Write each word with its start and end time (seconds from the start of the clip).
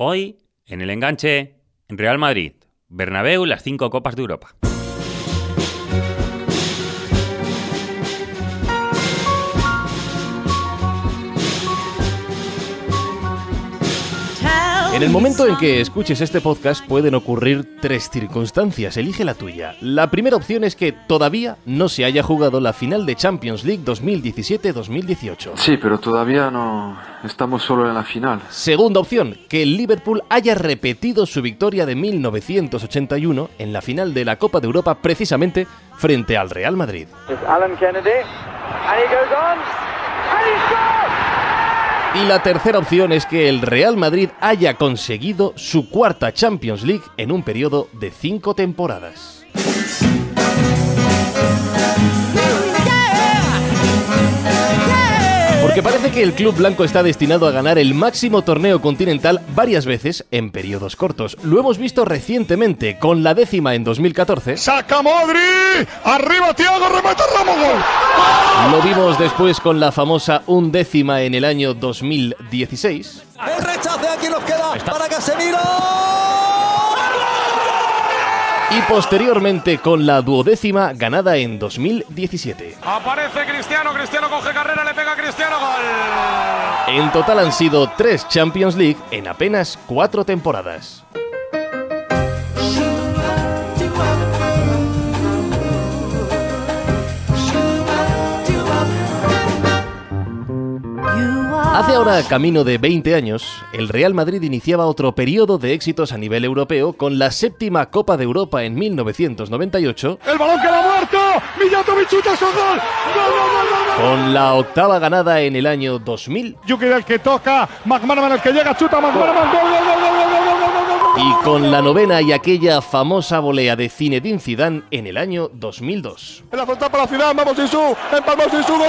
Hoy, 0.00 0.38
en 0.66 0.80
el 0.80 0.90
enganche, 0.90 1.56
Real 1.88 2.18
Madrid, 2.18 2.52
Bernabéu, 2.88 3.44
las 3.46 3.64
cinco 3.64 3.90
copas 3.90 4.14
de 4.14 4.22
Europa. 4.22 4.54
En 14.98 15.04
el 15.04 15.10
momento 15.10 15.46
en 15.46 15.56
que 15.56 15.80
escuches 15.80 16.20
este 16.20 16.40
podcast 16.40 16.84
pueden 16.84 17.14
ocurrir 17.14 17.78
tres 17.80 18.10
circunstancias. 18.10 18.96
Elige 18.96 19.24
la 19.24 19.34
tuya. 19.34 19.76
La 19.80 20.10
primera 20.10 20.34
opción 20.34 20.64
es 20.64 20.74
que 20.74 20.90
todavía 20.90 21.56
no 21.66 21.88
se 21.88 22.04
haya 22.04 22.24
jugado 22.24 22.60
la 22.60 22.72
final 22.72 23.06
de 23.06 23.14
Champions 23.14 23.62
League 23.62 23.84
2017-2018. 23.84 25.52
Sí, 25.54 25.76
pero 25.76 26.00
todavía 26.00 26.50
no 26.50 26.98
estamos 27.22 27.62
solo 27.62 27.86
en 27.88 27.94
la 27.94 28.02
final. 28.02 28.40
Segunda 28.50 28.98
opción, 28.98 29.38
que 29.48 29.62
el 29.62 29.76
Liverpool 29.76 30.24
haya 30.30 30.56
repetido 30.56 31.26
su 31.26 31.42
victoria 31.42 31.86
de 31.86 31.94
1981 31.94 33.50
en 33.56 33.72
la 33.72 33.82
final 33.82 34.12
de 34.12 34.24
la 34.24 34.34
Copa 34.34 34.58
de 34.58 34.66
Europa 34.66 34.96
precisamente 34.96 35.68
frente 35.96 36.36
al 36.36 36.50
Real 36.50 36.76
Madrid. 36.76 37.06
Alan 37.46 37.76
Kennedy, 37.76 38.10
and 38.10 38.98
he 38.98 39.06
goes 39.14 39.30
on, 39.30 39.58
and 39.58 40.44
he 40.44 40.74
scores! 40.74 40.97
Y 42.20 42.26
la 42.26 42.42
tercera 42.42 42.80
opción 42.80 43.12
es 43.12 43.26
que 43.26 43.48
el 43.48 43.60
Real 43.60 43.96
Madrid 43.96 44.30
haya 44.40 44.74
conseguido 44.74 45.52
su 45.54 45.88
cuarta 45.88 46.32
Champions 46.32 46.82
League 46.82 47.04
en 47.16 47.30
un 47.30 47.44
periodo 47.44 47.88
de 47.92 48.10
cinco 48.10 48.54
temporadas. 48.54 49.46
Porque 55.78 55.90
parece 55.92 56.10
que 56.10 56.24
el 56.24 56.32
club 56.32 56.56
blanco 56.56 56.82
está 56.82 57.04
destinado 57.04 57.46
a 57.46 57.52
ganar 57.52 57.78
el 57.78 57.94
máximo 57.94 58.42
torneo 58.42 58.82
continental 58.82 59.40
varias 59.54 59.86
veces 59.86 60.26
en 60.32 60.50
periodos 60.50 60.96
cortos. 60.96 61.36
Lo 61.44 61.60
hemos 61.60 61.78
visto 61.78 62.04
recientemente 62.04 62.98
con 62.98 63.22
la 63.22 63.32
décima 63.32 63.76
en 63.76 63.84
2014. 63.84 64.56
¡Saca 64.56 65.02
Modri! 65.02 65.38
¡Arriba 66.02 66.52
Tiago! 66.52 66.88
¡Remata 66.88 67.22
Ramos! 67.32 67.56
¡Gol! 67.56 68.72
Lo 68.72 68.82
vimos 68.82 69.20
después 69.20 69.60
con 69.60 69.78
la 69.78 69.92
famosa 69.92 70.42
undécima 70.48 71.22
en 71.22 71.34
el 71.34 71.44
año 71.44 71.74
2016. 71.74 73.22
El 73.56 73.64
rechace 73.64 74.08
aquí 74.08 74.28
nos 74.28 74.42
queda 74.42 74.74
para 74.84 75.06
Casemiro. 75.06 76.27
Y 78.78 78.82
posteriormente 78.82 79.78
con 79.78 80.06
la 80.06 80.22
duodécima 80.22 80.92
ganada 80.92 81.36
en 81.36 81.58
2017. 81.58 82.76
Aparece 82.82 83.44
Cristiano, 83.44 83.92
Cristiano 83.92 84.30
coge 84.30 84.52
carrera, 84.52 84.84
le 84.84 84.94
pega 84.94 85.12
a 85.12 85.16
Cristiano, 85.16 85.56
gol. 85.58 86.94
En 86.94 87.10
total 87.10 87.40
han 87.40 87.52
sido 87.52 87.90
tres 87.96 88.28
Champions 88.28 88.76
League 88.76 88.96
en 89.10 89.26
apenas 89.26 89.76
cuatro 89.86 90.24
temporadas. 90.24 91.02
Hace 101.78 101.94
ahora 101.94 102.20
camino 102.24 102.64
de 102.64 102.76
20 102.76 103.14
años, 103.14 103.62
el 103.72 103.88
Real 103.88 104.12
Madrid 104.12 104.42
iniciaba 104.42 104.86
otro 104.86 105.14
periodo 105.14 105.58
de 105.58 105.74
éxitos 105.74 106.10
a 106.10 106.18
nivel 106.18 106.44
europeo 106.44 106.94
con 106.94 107.20
la 107.20 107.30
séptima 107.30 107.86
Copa 107.86 108.16
de 108.16 108.24
Europa 108.24 108.64
en 108.64 108.74
1998, 108.74 110.18
El 110.26 110.38
balón 110.38 110.60
que 110.60 110.66
la 110.66 110.80
ha 110.80 110.82
muerto. 110.82 111.18
Mijatovic 111.62 112.08
chuta 112.08 112.36
su 112.36 112.46
gol. 112.46 112.56
Gol, 113.14 113.30
gol, 113.30 114.10
con 114.10 114.34
la 114.34 114.54
octava 114.54 114.98
ganada 114.98 115.40
en 115.40 115.54
el 115.54 115.66
año 115.66 116.00
2000 116.00 116.56
Yuki 116.66 116.86
el 116.86 117.04
que 117.04 117.20
toca, 117.20 117.68
McManaman 117.84 118.32
el 118.32 118.40
que 118.40 118.50
llega, 118.50 118.76
chuta 118.76 119.00
McManaman, 119.00 119.52
gol, 119.52 119.62
gol, 119.62 119.70
gol, 119.70 119.84
gol, 119.86 119.98
gol, 120.00 120.18
gol, 120.18 120.44
gol, 120.44 120.58
gol, 120.58 120.88
gol, 120.88 120.98
gol. 120.98 121.07
Y 121.18 121.44
con 121.44 121.70
la 121.70 121.82
novena 121.82 122.22
y 122.22 122.32
aquella 122.32 122.80
famosa 122.80 123.40
volea 123.40 123.74
de 123.74 123.88
Zinedine 123.88 124.38
Zidane 124.38 124.82
en 124.90 125.06
el 125.06 125.16
año 125.16 125.50
2002. 125.52 126.44
En 126.52 126.58
la 126.58 126.64
frontal 126.64 126.90
para 126.90 127.02
la 127.04 127.08
ciudad, 127.08 127.34
vamos 127.34 127.56
Sisu, 127.56 127.96
empalmó 128.16 128.44
Sisu, 128.44 128.72
gol, 128.72 128.78
gol. 128.78 128.88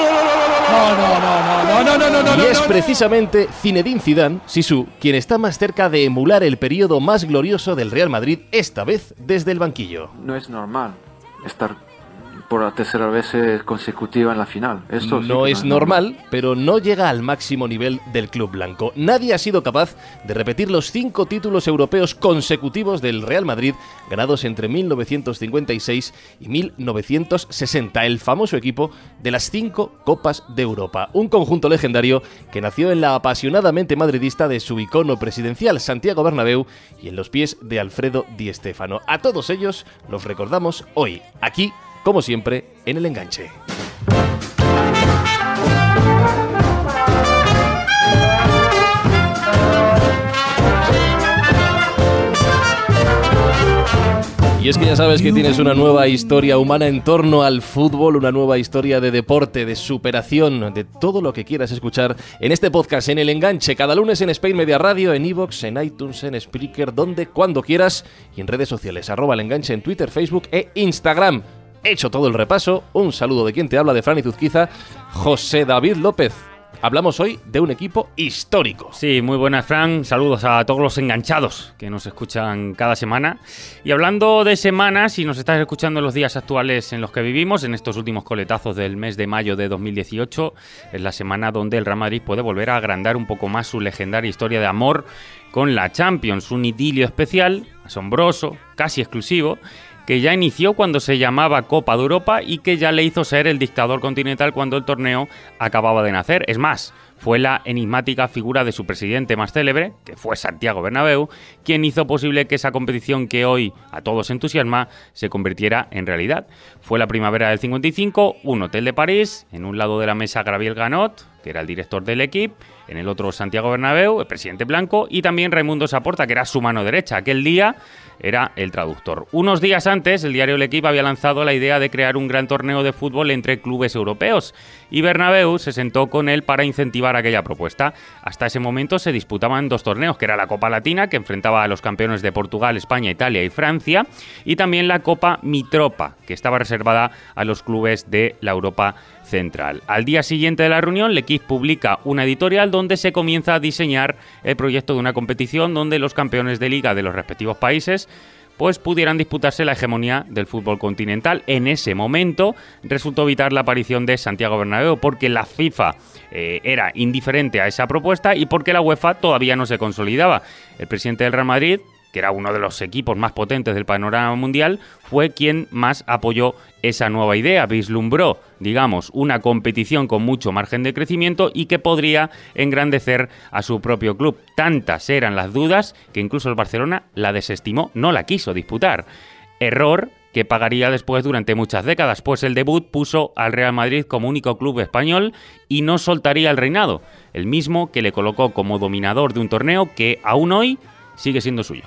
No, 0.71 0.95
no, 0.95 1.19
no, 1.19 1.83
no, 1.83 1.83
no, 1.83 1.97
no, 1.97 2.09
no, 2.09 2.23
no, 2.23 2.33
Y 2.35 2.37
no, 2.37 2.43
es 2.43 2.61
no. 2.61 2.67
precisamente 2.67 3.47
Zinedine 3.61 3.99
Zidane, 3.99 4.39
Sisu, 4.45 4.87
quien 4.99 5.15
está 5.15 5.37
más 5.37 5.57
cerca 5.57 5.89
de 5.89 6.05
emular 6.05 6.43
el 6.43 6.57
periodo 6.57 6.99
más 6.99 7.23
glorioso 7.25 7.75
del 7.75 7.91
Real 7.91 8.09
Madrid, 8.09 8.39
esta 8.51 8.83
vez 8.83 9.15
desde 9.17 9.51
el 9.51 9.59
banquillo. 9.59 10.09
No 10.21 10.35
es 10.35 10.49
normal 10.49 10.93
estar 11.45 11.75
por 12.49 12.63
la 12.63 12.71
tercera 12.71 13.07
vez 13.07 13.27
consecutiva 13.63 14.31
en 14.31 14.39
la 14.39 14.45
final. 14.45 14.81
Esto 14.89 15.21
sí 15.21 15.27
No 15.27 15.45
es 15.45 15.63
normal, 15.63 16.17
pero 16.31 16.55
no 16.55 16.79
llega 16.79 17.09
al 17.09 17.21
máximo 17.21 17.67
nivel 17.67 18.01
del 18.11 18.29
club 18.29 18.51
blanco. 18.51 18.91
Nadie 18.95 19.33
ha 19.33 19.37
sido 19.37 19.61
capaz 19.61 19.95
de 20.25 20.33
repetir 20.33 20.71
los 20.71 20.91
cinco 20.91 21.27
títulos 21.27 21.67
europeos 21.67 22.15
consecutivos 22.15 23.01
del 23.01 23.21
Real 23.21 23.45
Madrid, 23.45 23.75
ganados 24.09 24.43
entre 24.43 24.67
1956 24.67 26.13
y 26.39 26.49
1960, 26.49 28.05
el 28.05 28.19
famoso 28.19 28.57
equipo 28.57 28.91
de 29.21 29.31
las 29.31 29.51
cinco 29.51 29.93
Copas 30.03 30.43
de 30.49 30.63
Europa. 30.63 31.09
Un 31.13 31.29
conjunto 31.29 31.69
legendario 31.69 32.23
que 32.51 32.61
nació 32.61 32.91
en 32.91 33.01
la 33.01 33.13
apasionadamente 33.13 33.95
madridista 33.95 34.47
de 34.47 34.59
su 34.59 34.79
icono 34.79 35.17
presidencial, 35.19 35.79
Santiago 35.79 36.23
Bernabéu, 36.23 36.65
y 37.01 37.09
en 37.09 37.15
los 37.15 37.29
pies 37.29 37.57
de 37.61 37.79
Alfredo 37.79 38.25
Di 38.37 38.51
Stéfano. 38.51 39.01
A 39.05 39.19
todos 39.19 39.51
ellos 39.51 39.85
los 40.09 40.23
recordamos 40.23 40.85
hoy, 40.95 41.21
aquí, 41.41 41.71
como 42.03 42.21
siempre, 42.21 42.65
en 42.85 42.97
el 42.97 43.05
enganche. 43.05 43.49
Y 54.61 54.67
es 54.67 54.77
que 54.77 54.85
ya 54.85 54.97
sabes 54.97 55.21
que 55.21 55.31
tienes 55.31 55.57
una 55.57 55.73
nueva 55.73 56.09
historia 56.09 56.57
humana 56.57 56.85
en 56.87 57.01
torno 57.01 57.43
al 57.43 57.61
fútbol, 57.61 58.17
una 58.17 58.29
nueva 58.29 58.57
historia 58.57 58.99
de 58.99 59.09
deporte, 59.09 59.65
de 59.65 59.73
superación, 59.77 60.73
de 60.73 60.83
todo 60.83 61.21
lo 61.21 61.31
que 61.31 61.45
quieras 61.45 61.71
escuchar 61.71 62.17
en 62.41 62.51
este 62.51 62.69
podcast, 62.69 63.07
en 63.07 63.19
El 63.19 63.29
Enganche, 63.29 63.77
cada 63.77 63.95
lunes 63.95 64.19
en 64.19 64.29
Spain 64.31 64.57
Media 64.57 64.77
Radio, 64.77 65.13
en 65.13 65.25
Evox, 65.25 65.63
en 65.63 65.81
iTunes, 65.81 66.25
en 66.25 66.39
Spreaker, 66.39 66.93
donde, 66.93 67.27
cuando 67.27 67.61
quieras, 67.61 68.03
y 68.35 68.41
en 68.41 68.47
redes 68.47 68.67
sociales, 68.67 69.09
arroba 69.09 69.33
El 69.33 69.39
Enganche 69.39 69.73
en 69.73 69.81
Twitter, 69.81 70.11
Facebook 70.11 70.49
e 70.51 70.71
Instagram. 70.75 71.41
Hecho 71.83 72.09
todo 72.09 72.27
el 72.27 72.33
repaso, 72.33 72.83
un 72.91 73.13
saludo 73.13 73.45
de 73.45 73.53
quien 73.53 73.69
te 73.69 73.77
habla, 73.77 73.93
de 73.93 74.01
Fran 74.01 74.21
Zuzquiza, 74.21 74.67
José 75.13 75.63
David 75.63 75.95
López. 75.95 76.33
Hablamos 76.81 77.19
hoy 77.19 77.39
de 77.45 77.59
un 77.59 77.71
equipo 77.71 78.09
histórico. 78.15 78.89
Sí, 78.93 79.21
muy 79.21 79.37
buenas, 79.37 79.65
Fran. 79.65 80.05
Saludos 80.05 80.43
a 80.45 80.63
todos 80.65 80.79
los 80.79 80.97
enganchados 80.97 81.73
que 81.77 81.89
nos 81.89 82.05
escuchan 82.05 82.73
cada 82.73 82.95
semana. 82.95 83.39
Y 83.83 83.91
hablando 83.91 84.43
de 84.43 84.55
semanas, 84.55 85.13
si 85.13 85.25
nos 85.25 85.37
estás 85.37 85.59
escuchando 85.59 85.99
en 85.99 86.05
los 86.05 86.13
días 86.13 86.37
actuales 86.37 86.93
en 86.93 87.01
los 87.01 87.11
que 87.11 87.21
vivimos, 87.21 87.63
en 87.63 87.73
estos 87.73 87.97
últimos 87.97 88.23
coletazos 88.23 88.75
del 88.77 88.97
mes 88.97 89.17
de 89.17 89.27
mayo 89.27 89.55
de 89.55 89.67
2018, 89.67 90.53
es 90.93 91.01
la 91.01 91.11
semana 91.11 91.51
donde 91.51 91.77
el 91.77 91.85
Real 91.85 91.97
Madrid 91.97 92.21
puede 92.25 92.41
volver 92.41 92.69
a 92.69 92.77
agrandar 92.77 93.17
un 93.17 93.25
poco 93.25 93.47
más 93.49 93.67
su 93.67 93.81
legendaria 93.81 94.29
historia 94.29 94.61
de 94.61 94.67
amor 94.67 95.05
con 95.51 95.75
la 95.75 95.91
Champions, 95.91 96.51
un 96.51 96.63
idilio 96.63 97.05
especial, 97.05 97.65
asombroso, 97.83 98.55
casi 98.75 99.01
exclusivo, 99.01 99.57
que 100.09 100.21
ya 100.21 100.33
inició 100.33 100.73
cuando 100.73 100.99
se 100.99 101.19
llamaba 101.19 101.67
Copa 101.67 101.95
de 101.95 102.01
Europa 102.01 102.41
y 102.41 102.57
que 102.57 102.77
ya 102.77 102.91
le 102.91 103.03
hizo 103.03 103.23
ser 103.23 103.45
el 103.45 103.59
dictador 103.59 103.99
continental 103.99 104.53
cuando 104.53 104.75
el 104.75 104.83
torneo 104.83 105.27
acababa 105.59 106.01
de 106.01 106.11
nacer. 106.11 106.45
Es 106.47 106.57
más, 106.57 106.95
fue 107.19 107.37
la 107.37 107.61
enigmática 107.63 108.27
figura 108.27 108.63
de 108.63 108.71
su 108.71 108.87
presidente 108.87 109.35
más 109.35 109.53
célebre, 109.53 109.93
que 110.05 110.15
fue 110.15 110.35
Santiago 110.35 110.81
Bernabéu, 110.81 111.29
quien 111.63 111.85
hizo 111.85 112.07
posible 112.07 112.47
que 112.47 112.55
esa 112.55 112.71
competición 112.71 113.27
que 113.27 113.45
hoy 113.45 113.71
a 113.91 114.01
todos 114.01 114.31
entusiasma 114.31 114.87
se 115.13 115.29
convirtiera 115.29 115.87
en 115.91 116.07
realidad. 116.07 116.47
Fue 116.81 116.97
la 116.97 117.05
primavera 117.05 117.49
del 117.49 117.59
55, 117.59 118.37
un 118.43 118.63
hotel 118.63 118.85
de 118.85 118.93
París, 118.93 119.45
en 119.51 119.63
un 119.63 119.77
lado 119.77 119.99
de 119.99 120.07
la 120.07 120.15
mesa 120.15 120.41
Graviel 120.41 120.73
Ganot, 120.73 121.27
que 121.43 121.51
era 121.51 121.61
el 121.61 121.67
director 121.67 122.03
del 122.03 122.21
equipo, 122.21 122.55
en 122.87 122.97
el 122.97 123.07
otro 123.07 123.31
Santiago 123.31 123.69
Bernabéu, 123.69 124.21
el 124.21 124.27
presidente 124.27 124.65
blanco, 124.65 125.07
y 125.09 125.21
también 125.21 125.51
Raimundo 125.51 125.87
Saporta, 125.87 126.25
que 126.25 126.33
era 126.33 126.45
su 126.45 126.61
mano 126.61 126.83
derecha. 126.83 127.17
Aquel 127.17 127.43
día 127.43 127.75
era 128.19 128.51
el 128.55 128.71
traductor. 128.71 129.27
Unos 129.31 129.61
días 129.61 129.87
antes, 129.87 130.23
el 130.23 130.33
diario 130.33 130.55
El 130.55 130.61
Equipo 130.61 130.87
había 130.87 131.03
lanzado 131.03 131.43
la 131.43 131.53
idea 131.53 131.79
de 131.79 131.89
crear 131.89 132.17
un 132.17 132.27
gran 132.27 132.47
torneo 132.47 132.83
de 132.83 132.93
fútbol 132.93 133.31
entre 133.31 133.61
clubes 133.61 133.95
europeos, 133.95 134.53
y 134.91 135.01
Bernabéu 135.01 135.59
se 135.59 135.71
sentó 135.71 136.07
con 136.07 136.29
él 136.29 136.43
para 136.43 136.63
incentivar 136.63 137.15
aquella 137.15 137.43
propuesta. 137.43 137.93
Hasta 138.21 138.47
ese 138.47 138.59
momento 138.59 138.99
se 138.99 139.11
disputaban 139.11 139.69
dos 139.69 139.83
torneos, 139.83 140.17
que 140.17 140.25
era 140.25 140.35
la 140.35 140.47
Copa 140.47 140.69
Latina, 140.69 141.07
que 141.07 141.17
enfrentaba 141.17 141.63
a 141.63 141.67
los 141.67 141.81
campeones 141.81 142.21
de 142.21 142.31
Portugal, 142.31 142.77
España, 142.77 143.11
Italia 143.11 143.43
y 143.43 143.49
Francia, 143.49 144.05
y 144.45 144.55
también 144.55 144.87
la 144.87 144.99
Copa 144.99 145.39
Mitropa, 145.41 146.15
que 146.25 146.33
estaba 146.33 146.59
reservada 146.59 147.11
a 147.35 147.45
los 147.45 147.63
clubes 147.63 148.09
de 148.09 148.35
la 148.41 148.51
Europa 148.51 148.95
Central. 149.29 149.83
Al 149.87 150.05
día 150.05 150.23
siguiente 150.23 150.63
de 150.63 150.69
la 150.69 150.81
reunión, 150.81 151.13
L'Equipe 151.13 151.45
publica 151.47 151.99
una 152.03 152.25
editorial 152.25 152.71
donde 152.71 152.97
se 152.97 153.11
comienza 153.11 153.55
a 153.55 153.59
diseñar 153.59 154.17
el 154.43 154.55
proyecto 154.55 154.93
de 154.93 154.99
una 154.99 155.13
competición 155.13 155.73
donde 155.73 155.99
los 155.99 156.13
campeones 156.13 156.59
de 156.59 156.69
liga 156.69 156.95
de 156.95 157.03
los 157.03 157.15
respectivos 157.15 157.57
países 157.57 158.09
pues 158.57 158.77
pudieran 158.77 159.17
disputarse 159.17 159.63
la 159.63 159.71
hegemonía 159.71 160.25
del 160.27 160.45
fútbol 160.45 160.77
continental. 160.77 161.43
En 161.47 161.65
ese 161.65 161.95
momento 161.95 162.57
resultó 162.83 163.23
vital 163.23 163.53
la 163.53 163.61
aparición 163.61 164.05
de 164.05 164.17
Santiago 164.17 164.57
Bernabéu 164.57 164.97
porque 164.97 165.29
la 165.29 165.45
FIFA 165.45 165.95
eh, 166.31 166.59
era 166.65 166.91
indiferente 166.93 167.61
a 167.61 167.67
esa 167.67 167.87
propuesta 167.87 168.35
y 168.35 168.47
porque 168.47 168.73
la 168.73 168.81
UEFA 168.81 169.13
todavía 169.13 169.55
no 169.55 169.65
se 169.65 169.77
consolidaba. 169.77 170.41
El 170.77 170.87
presidente 170.87 171.23
del 171.23 171.31
Real 171.31 171.45
Madrid, 171.45 171.79
que 172.11 172.19
era 172.19 172.31
uno 172.31 172.51
de 172.53 172.59
los 172.59 172.81
equipos 172.81 173.17
más 173.17 173.33
potentes 173.33 173.75
del 173.75 173.85
panorama 173.85 174.35
mundial, 174.35 174.79
fue 175.03 175.31
quien 175.31 175.67
más 175.71 176.03
apoyó 176.07 176.55
esa 176.81 177.09
nueva 177.09 177.35
idea, 177.37 177.65
vislumbró, 177.65 178.39
digamos, 178.59 179.09
una 179.13 179.39
competición 179.39 180.07
con 180.07 180.23
mucho 180.23 180.51
margen 180.51 180.83
de 180.83 180.93
crecimiento 180.93 181.51
y 181.53 181.65
que 181.65 181.79
podría 181.79 182.31
engrandecer 182.55 183.29
a 183.51 183.61
su 183.61 183.81
propio 183.81 184.17
club. 184.17 184.37
Tantas 184.55 185.09
eran 185.09 185.35
las 185.35 185.53
dudas 185.53 185.95
que 186.13 186.19
incluso 186.19 186.49
el 186.49 186.55
Barcelona 186.55 187.03
la 187.15 187.33
desestimó, 187.33 187.91
no 187.93 188.11
la 188.11 188.23
quiso 188.23 188.53
disputar. 188.53 189.05
Error 189.59 190.09
que 190.33 190.45
pagaría 190.45 190.91
después 190.91 191.23
durante 191.23 191.55
muchas 191.55 191.85
décadas, 191.85 192.21
pues 192.21 192.43
el 192.43 192.53
debut 192.53 192.87
puso 192.89 193.33
al 193.35 193.51
Real 193.51 193.73
Madrid 193.73 194.05
como 194.05 194.27
único 194.27 194.57
club 194.57 194.79
español 194.79 195.33
y 195.67 195.81
no 195.81 195.97
soltaría 195.97 196.51
el 196.51 196.57
reinado, 196.57 197.01
el 197.33 197.47
mismo 197.47 197.91
que 197.91 198.01
le 198.01 198.11
colocó 198.11 198.53
como 198.53 198.77
dominador 198.77 199.33
de 199.33 199.39
un 199.39 199.49
torneo 199.49 199.89
que 199.95 200.19
aún 200.23 200.51
hoy 200.51 200.77
sigue 201.15 201.41
siendo 201.41 201.63
suyo. 201.63 201.83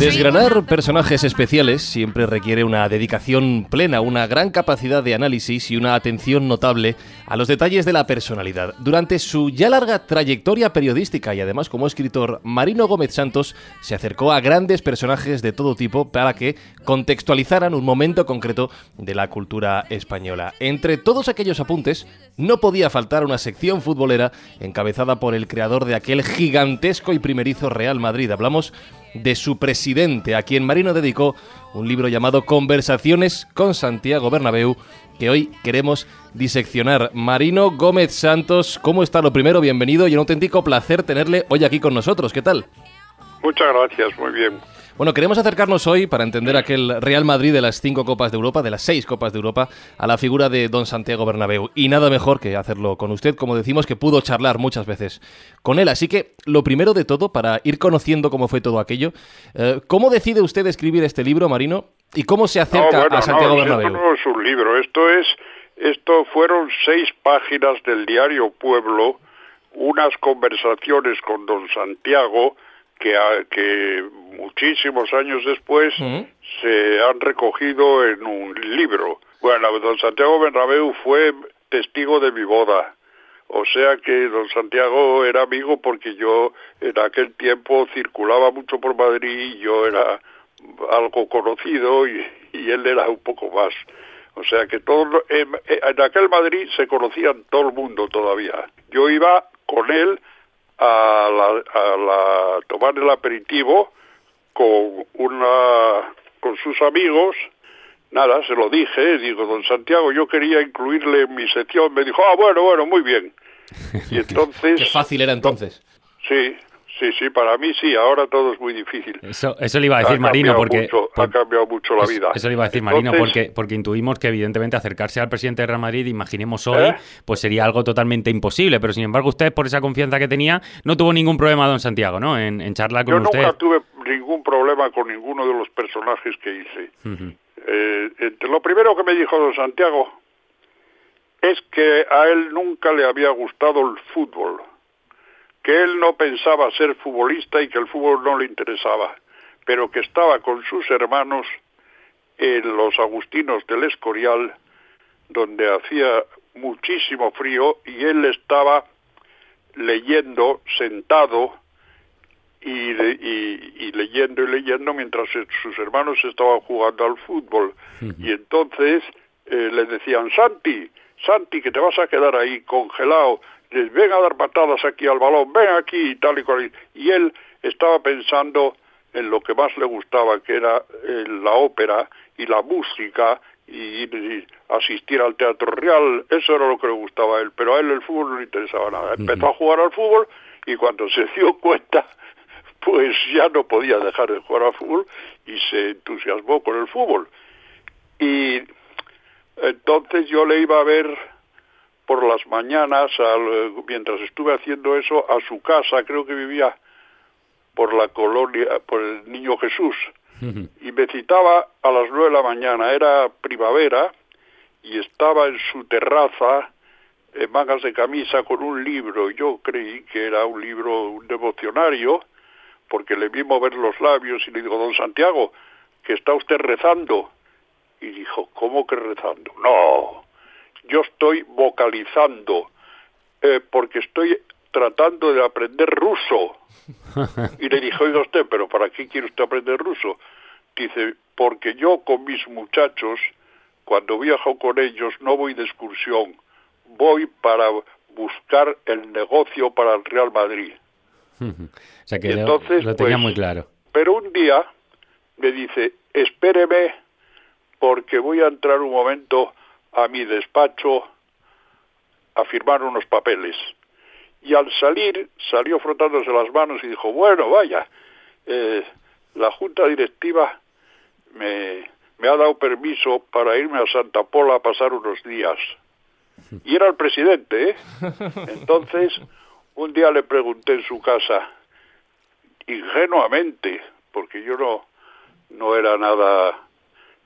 Desgranar 0.00 0.64
personajes 0.64 1.24
especiales 1.24 1.82
siempre 1.82 2.24
requiere 2.24 2.64
una 2.64 2.88
dedicación 2.88 3.66
plena, 3.68 4.00
una 4.00 4.26
gran 4.26 4.48
capacidad 4.48 5.02
de 5.02 5.14
análisis 5.14 5.70
y 5.70 5.76
una 5.76 5.94
atención 5.94 6.48
notable 6.48 6.96
a 7.26 7.36
los 7.36 7.48
detalles 7.48 7.84
de 7.84 7.92
la 7.92 8.06
personalidad. 8.06 8.74
Durante 8.78 9.18
su 9.18 9.50
ya 9.50 9.68
larga 9.68 10.06
trayectoria 10.06 10.72
periodística 10.72 11.34
y 11.34 11.42
además 11.42 11.68
como 11.68 11.86
escritor, 11.86 12.40
Marino 12.44 12.88
Gómez 12.88 13.12
Santos 13.12 13.54
se 13.82 13.94
acercó 13.94 14.32
a 14.32 14.40
grandes 14.40 14.80
personajes 14.80 15.42
de 15.42 15.52
todo 15.52 15.74
tipo 15.74 16.10
para 16.10 16.32
que 16.32 16.56
contextualizaran 16.84 17.74
un 17.74 17.84
momento 17.84 18.24
concreto 18.24 18.70
de 18.96 19.14
la 19.14 19.28
cultura 19.28 19.84
española. 19.90 20.54
Entre 20.60 20.96
todos 20.96 21.28
aquellos 21.28 21.60
apuntes, 21.60 22.06
no 22.38 22.56
podía 22.58 22.88
faltar 22.88 23.22
una 23.22 23.36
sección 23.36 23.82
futbolera 23.82 24.32
encabezada 24.60 25.20
por 25.20 25.34
el 25.34 25.46
creador 25.46 25.84
de 25.84 25.94
aquel 25.94 26.22
gigantesco 26.22 27.12
y 27.12 27.18
primerizo 27.18 27.68
Real 27.68 28.00
Madrid. 28.00 28.30
Hablamos 28.30 28.72
de 29.14 29.34
su 29.34 29.58
presidente, 29.58 30.34
a 30.34 30.42
quien 30.42 30.64
Marino 30.64 30.94
dedicó 30.94 31.34
un 31.74 31.88
libro 31.88 32.08
llamado 32.08 32.44
Conversaciones 32.44 33.46
con 33.54 33.74
Santiago 33.74 34.30
Bernabéu, 34.30 34.76
que 35.18 35.30
hoy 35.30 35.50
queremos 35.62 36.06
diseccionar. 36.34 37.10
Marino 37.14 37.70
Gómez 37.70 38.12
Santos, 38.12 38.78
¿cómo 38.80 39.02
está 39.02 39.22
lo 39.22 39.32
primero? 39.32 39.60
Bienvenido 39.60 40.08
y 40.08 40.14
un 40.14 40.20
auténtico 40.20 40.64
placer 40.64 41.02
tenerle 41.02 41.44
hoy 41.48 41.64
aquí 41.64 41.80
con 41.80 41.94
nosotros. 41.94 42.32
¿Qué 42.32 42.42
tal? 42.42 42.66
Muchas 43.42 43.72
gracias, 43.72 44.18
muy 44.18 44.32
bien. 44.32 44.60
Bueno, 45.00 45.14
queremos 45.14 45.38
acercarnos 45.38 45.86
hoy 45.86 46.06
para 46.06 46.24
entender 46.24 46.58
aquel 46.58 47.00
Real 47.00 47.24
Madrid 47.24 47.54
de 47.54 47.62
las 47.62 47.80
cinco 47.80 48.04
Copas 48.04 48.32
de 48.32 48.36
Europa, 48.36 48.60
de 48.60 48.70
las 48.70 48.82
seis 48.82 49.06
Copas 49.06 49.32
de 49.32 49.38
Europa, 49.38 49.70
a 49.96 50.06
la 50.06 50.18
figura 50.18 50.50
de 50.50 50.68
don 50.68 50.84
Santiago 50.84 51.24
Bernabéu. 51.24 51.70
Y 51.74 51.88
nada 51.88 52.10
mejor 52.10 52.38
que 52.38 52.54
hacerlo 52.54 52.98
con 52.98 53.10
usted, 53.10 53.34
como 53.34 53.56
decimos, 53.56 53.86
que 53.86 53.96
pudo 53.96 54.20
charlar 54.20 54.58
muchas 54.58 54.84
veces 54.84 55.22
con 55.62 55.78
él. 55.78 55.88
Así 55.88 56.06
que, 56.06 56.32
lo 56.44 56.62
primero 56.62 56.92
de 56.92 57.06
todo, 57.06 57.32
para 57.32 57.62
ir 57.64 57.78
conociendo 57.78 58.28
cómo 58.28 58.46
fue 58.46 58.60
todo 58.60 58.78
aquello, 58.78 59.12
eh, 59.54 59.80
¿cómo 59.86 60.10
decide 60.10 60.42
usted 60.42 60.66
escribir 60.66 61.02
este 61.02 61.24
libro, 61.24 61.48
Marino? 61.48 61.86
¿Y 62.14 62.24
cómo 62.24 62.46
se 62.46 62.60
acerca 62.60 63.04
a 63.04 63.22
Santiago 63.22 63.56
Bernabéu? 63.56 63.86
Esto 63.86 63.98
no 63.98 64.12
es 64.12 64.26
un 64.26 64.44
libro, 64.44 64.76
esto 64.76 65.08
es, 65.08 65.26
esto 65.78 66.26
fueron 66.26 66.68
seis 66.84 67.08
páginas 67.22 67.82
del 67.86 68.04
diario 68.04 68.50
Pueblo, 68.50 69.18
unas 69.72 70.14
conversaciones 70.18 71.18
con 71.22 71.46
don 71.46 71.66
Santiago, 71.72 72.56
que, 73.00 73.16
que 73.50 74.04
muchísimos 74.36 75.12
años 75.12 75.44
después 75.44 75.92
se 76.60 77.02
han 77.02 77.20
recogido 77.20 78.06
en 78.06 78.24
un 78.24 78.54
libro. 78.76 79.20
Bueno, 79.40 79.78
don 79.80 79.98
Santiago 79.98 80.38
Bernabéu 80.38 80.92
fue 81.02 81.32
testigo 81.70 82.20
de 82.20 82.30
mi 82.30 82.44
boda. 82.44 82.94
O 83.48 83.64
sea 83.64 83.96
que 83.96 84.28
don 84.28 84.48
Santiago 84.50 85.24
era 85.24 85.42
amigo 85.42 85.80
porque 85.80 86.14
yo 86.14 86.52
en 86.80 86.96
aquel 86.98 87.34
tiempo 87.34 87.88
circulaba 87.94 88.52
mucho 88.52 88.78
por 88.78 88.94
Madrid 88.94 89.56
y 89.56 89.58
yo 89.58 89.86
era 89.86 90.20
algo 90.92 91.28
conocido 91.28 92.06
y, 92.06 92.24
él 92.52 92.86
era 92.86 93.08
un 93.08 93.18
poco 93.18 93.50
más. 93.50 93.74
O 94.34 94.44
sea 94.44 94.66
que 94.66 94.78
todo, 94.80 95.24
en, 95.28 95.48
en 95.66 96.00
aquel 96.00 96.28
Madrid 96.28 96.68
se 96.76 96.86
conocían 96.86 97.44
todo 97.50 97.68
el 97.68 97.74
mundo 97.74 98.08
todavía. 98.08 98.70
Yo 98.90 99.08
iba 99.08 99.48
con 99.66 99.90
él 99.90 100.20
a, 100.80 101.28
la, 101.30 102.60
tomar 102.66 102.96
el 102.96 103.08
aperitivo 103.10 103.92
con 104.52 105.06
una 105.14 106.14
con 106.40 106.56
sus 106.56 106.80
amigos. 106.82 107.36
Nada 108.10 108.44
se 108.46 108.54
lo 108.54 108.68
dije 108.68 109.18
digo 109.18 109.46
don 109.46 109.62
Santiago 109.64 110.10
yo 110.12 110.26
quería 110.26 110.60
incluirle 110.60 111.22
en 111.22 111.34
mi 111.34 111.48
sección 111.48 111.94
me 111.94 112.04
dijo 112.04 112.20
ah 112.24 112.34
bueno 112.36 112.62
bueno 112.62 112.86
muy 112.86 113.02
bien 113.02 113.32
y 114.10 114.18
entonces 114.18 114.80
qué 114.80 114.86
fácil 114.86 115.20
era 115.20 115.32
entonces. 115.32 115.80
Sí 116.26 116.56
Sí, 117.00 117.10
sí, 117.18 117.30
para 117.30 117.56
mí 117.56 117.72
sí, 117.80 117.94
ahora 117.96 118.26
todo 118.26 118.52
es 118.52 118.60
muy 118.60 118.74
difícil. 118.74 119.18
Eso, 119.22 119.56
eso 119.58 119.80
le 119.80 119.86
iba 119.86 119.96
a 119.96 120.00
decir 120.00 120.20
Marino, 120.20 120.54
porque... 120.54 120.86
ha 121.16 121.28
cambiado 121.28 121.66
mucho 121.66 121.96
la 121.96 122.04
vida. 122.04 122.30
Eso 122.34 122.46
le 122.48 122.52
iba 122.54 122.64
a 122.64 122.68
decir 122.68 122.82
Marino, 122.82 123.12
porque, 123.16 123.50
porque 123.54 123.74
intuimos 123.74 124.18
que 124.18 124.28
evidentemente 124.28 124.76
acercarse 124.76 125.18
al 125.18 125.30
presidente 125.30 125.62
de 125.62 125.66
Real 125.66 125.80
Madrid, 125.80 126.04
imaginemos 126.04 126.66
hoy, 126.66 126.88
¿Eh? 126.88 126.96
pues 127.24 127.40
sería 127.40 127.64
algo 127.64 127.82
totalmente 127.84 128.28
imposible, 128.28 128.80
pero 128.80 128.92
sin 128.92 129.04
embargo 129.04 129.30
usted, 129.30 129.54
por 129.54 129.64
esa 129.64 129.80
confianza 129.80 130.18
que 130.18 130.28
tenía, 130.28 130.60
no 130.84 130.94
tuvo 130.94 131.14
ningún 131.14 131.38
problema, 131.38 131.66
don 131.66 131.80
Santiago, 131.80 132.20
¿no? 132.20 132.38
En, 132.38 132.60
en 132.60 132.74
charlar 132.74 133.06
con 133.06 133.22
usted. 133.22 133.38
Yo 133.38 133.46
nunca 133.46 133.58
tuve 133.58 133.80
ningún 134.06 134.42
problema 134.42 134.90
con 134.90 135.08
ninguno 135.08 135.46
de 135.46 135.54
los 135.54 135.70
personajes 135.70 136.36
que 136.42 136.54
hice. 136.54 136.90
Eh, 137.66 138.36
lo 138.42 138.60
primero 138.60 138.94
que 138.94 139.04
me 139.04 139.14
dijo 139.14 139.38
don 139.38 139.54
Santiago 139.54 140.20
es 141.40 141.58
que 141.70 142.04
a 142.10 142.28
él 142.28 142.52
nunca 142.52 142.92
le 142.92 143.06
había 143.06 143.30
gustado 143.30 143.90
el 143.90 143.98
fútbol 144.12 144.60
que 145.62 145.82
él 145.82 145.98
no 145.98 146.16
pensaba 146.16 146.70
ser 146.72 146.94
futbolista 146.96 147.60
y 147.60 147.68
que 147.68 147.78
el 147.78 147.88
fútbol 147.88 148.22
no 148.24 148.38
le 148.38 148.46
interesaba, 148.46 149.14
pero 149.66 149.90
que 149.90 150.00
estaba 150.00 150.38
con 150.40 150.62
sus 150.64 150.90
hermanos 150.90 151.46
en 152.38 152.76
los 152.76 152.98
Agustinos 152.98 153.66
del 153.66 153.84
Escorial, 153.84 154.54
donde 155.28 155.72
hacía 155.74 156.24
muchísimo 156.54 157.30
frío 157.32 157.78
y 157.84 158.04
él 158.04 158.24
estaba 158.24 158.84
leyendo 159.74 160.62
sentado 160.78 161.54
y, 162.60 162.92
leyendo 163.92 164.42
y 164.42 164.46
leyendo 164.46 164.92
mientras 164.94 165.28
sus 165.62 165.78
hermanos 165.78 166.18
estaban 166.24 166.60
jugando 166.60 167.04
al 167.04 167.16
fútbol. 167.18 167.74
Y 168.18 168.32
entonces 168.32 169.02
eh, 169.46 169.70
le 169.72 169.84
decían, 169.86 170.30
Santi, 170.30 170.90
Santi, 171.24 171.62
que 171.62 171.70
te 171.70 171.78
vas 171.78 171.98
a 171.98 172.06
quedar 172.06 172.36
ahí 172.36 172.62
congelado, 172.62 173.40
les 173.70 173.92
ven 173.92 174.12
a 174.12 174.20
dar 174.20 174.36
patadas 174.36 174.84
aquí 174.84 175.06
al 175.06 175.18
balón, 175.18 175.52
ven 175.52 175.68
aquí 175.68 176.10
y 176.10 176.16
tal 176.16 176.38
y 176.38 176.42
cual. 176.42 176.72
Y 176.94 177.10
él 177.10 177.32
estaba 177.62 178.02
pensando 178.02 178.76
en 179.12 179.30
lo 179.30 179.40
que 179.40 179.54
más 179.54 179.76
le 179.76 179.84
gustaba, 179.84 180.40
que 180.40 180.56
era 180.56 180.82
eh, 181.06 181.24
la 181.42 181.52
ópera 181.52 182.08
y 182.36 182.46
la 182.46 182.62
música 182.62 183.40
y, 183.66 184.44
asistir 184.68 185.20
al 185.20 185.34
teatro 185.34 185.70
real, 185.72 186.24
eso 186.28 186.54
era 186.54 186.68
lo 186.68 186.78
que 186.78 186.86
le 186.86 186.92
gustaba 186.92 187.38
a 187.38 187.40
él, 187.40 187.50
pero 187.56 187.74
a 187.74 187.80
él 187.80 187.90
el 187.90 188.02
fútbol 188.02 188.30
no 188.30 188.36
le 188.38 188.44
interesaba 188.44 188.90
nada. 188.90 189.14
Empezó 189.14 189.48
a 189.48 189.54
jugar 189.54 189.80
al 189.80 189.92
fútbol 189.92 190.28
y 190.66 190.76
cuando 190.76 191.08
se 191.08 191.24
dio 191.36 191.54
cuenta, 191.60 192.06
pues 192.80 193.16
ya 193.34 193.48
no 193.48 193.64
podía 193.64 193.98
dejar 193.98 194.30
de 194.30 194.40
jugar 194.40 194.64
al 194.64 194.74
fútbol 194.74 195.06
y 195.46 195.58
se 195.70 195.90
entusiasmó 195.90 196.62
con 196.62 196.78
el 196.78 196.86
fútbol. 196.88 197.28
Y 198.18 198.62
entonces 199.56 200.28
yo 200.28 200.46
le 200.46 200.60
iba 200.60 200.80
a 200.80 200.84
ver 200.84 201.06
por 202.10 202.24
las 202.24 202.44
mañanas, 202.48 203.08
mientras 203.86 204.20
estuve 204.22 204.52
haciendo 204.52 204.96
eso, 204.96 205.24
a 205.30 205.40
su 205.46 205.62
casa, 205.62 206.02
creo 206.02 206.26
que 206.26 206.34
vivía 206.34 206.76
por 207.72 207.94
la 207.94 208.08
colonia, 208.08 208.80
por 208.84 209.00
el 209.00 209.30
Niño 209.30 209.56
Jesús, 209.58 209.94
y 210.80 210.90
me 210.90 211.06
citaba 211.06 211.68
a 211.80 211.90
las 211.92 212.10
nueve 212.10 212.24
de 212.24 212.30
la 212.32 212.42
mañana, 212.42 212.90
era 212.90 213.28
primavera, 213.28 214.12
y 214.82 214.98
estaba 214.98 215.46
en 215.46 215.58
su 215.70 215.84
terraza, 215.84 216.72
en 217.32 217.52
mangas 217.52 217.80
de 217.82 217.92
camisa, 217.92 218.42
con 218.42 218.60
un 218.60 218.82
libro, 218.82 219.30
yo 219.30 219.60
creí 219.62 220.02
que 220.02 220.26
era 220.26 220.44
un 220.46 220.60
libro, 220.60 221.10
un 221.10 221.28
devocionario, 221.28 222.24
porque 222.88 223.14
le 223.14 223.28
vi 223.28 223.44
mover 223.44 223.74
los 223.74 224.00
labios 224.00 224.42
y 224.48 224.50
le 224.50 224.62
digo, 224.62 224.76
don 224.78 224.94
Santiago, 224.94 225.52
que 226.02 226.14
está 226.14 226.34
usted 226.34 226.58
rezando. 226.58 227.30
Y 228.00 228.06
dijo, 228.06 228.50
¿cómo 228.54 228.84
que 228.84 228.96
rezando? 228.96 229.52
No, 229.62 230.24
yo 230.90 231.00
estoy 231.02 231.42
vocalizando 231.42 232.70
eh, 233.42 233.60
porque 233.70 234.00
estoy 234.00 234.38
tratando 234.70 235.32
de 235.32 235.44
aprender 235.44 235.88
ruso. 235.88 236.56
Y 237.58 237.68
le 237.68 237.80
dije, 237.80 238.02
oiga 238.02 238.20
usted, 238.20 238.46
pero 238.50 238.68
¿para 238.68 238.90
qué 238.90 239.06
quiere 239.08 239.28
usted 239.28 239.44
aprender 239.44 239.78
ruso? 239.78 240.18
Dice, 240.76 241.14
porque 241.36 241.74
yo 241.74 242.00
con 242.00 242.24
mis 242.24 242.46
muchachos, 242.48 243.20
cuando 243.84 244.18
viajo 244.18 244.58
con 244.58 244.78
ellos, 244.78 245.14
no 245.20 245.36
voy 245.36 245.54
de 245.54 245.64
excursión, 245.64 246.36
voy 246.96 247.26
para 247.26 247.66
buscar 248.14 248.76
el 248.86 249.12
negocio 249.12 249.70
para 249.70 249.94
el 249.94 250.04
Real 250.04 250.32
Madrid. 250.32 250.72
o 251.40 251.54
sea 252.04 252.18
que 252.18 252.28
Y 252.28 252.32
entonces, 252.32 252.84
lo 252.84 252.96
tenía 252.96 253.16
pues, 253.16 253.22
muy 253.22 253.34
claro. 253.34 253.66
Pero 253.92 254.14
un 254.14 254.32
día 254.32 254.64
me 255.38 255.52
dice, 255.52 255.94
espéreme 256.12 256.94
porque 257.78 258.18
voy 258.18 258.40
a 258.40 258.46
entrar 258.46 258.80
un 258.80 258.90
momento 258.90 259.52
a 259.92 260.08
mi 260.08 260.24
despacho 260.24 261.04
a 262.34 262.44
firmar 262.44 262.82
unos 262.82 263.06
papeles. 263.06 263.56
Y 264.42 264.54
al 264.54 264.70
salir, 264.80 265.28
salió 265.50 265.78
frotándose 265.78 266.30
las 266.30 266.50
manos 266.52 266.82
y 266.82 266.88
dijo, 266.88 267.12
bueno, 267.12 267.50
vaya, 267.50 267.86
eh, 268.46 268.84
la 269.34 269.50
junta 269.52 269.86
directiva 269.86 270.60
me, 271.34 271.88
me 272.18 272.28
ha 272.28 272.36
dado 272.36 272.58
permiso 272.58 273.24
para 273.30 273.56
irme 273.56 273.80
a 273.80 273.86
Santa 273.86 274.22
Pola 274.22 274.56
a 274.56 274.60
pasar 274.60 274.92
unos 274.92 275.22
días. 275.22 275.58
Y 276.64 276.74
era 276.74 276.88
el 276.88 276.94
presidente, 276.94 277.70
¿eh? 277.70 277.76
Entonces, 278.48 279.12
un 279.74 279.92
día 279.92 280.10
le 280.10 280.22
pregunté 280.22 280.74
en 280.74 280.82
su 280.84 281.00
casa, 281.00 281.48
ingenuamente, 282.66 283.82
porque 284.12 284.42
yo 284.42 284.56
no, 284.56 284.86
no 285.50 285.76
era 285.76 285.96
nada 285.98 286.58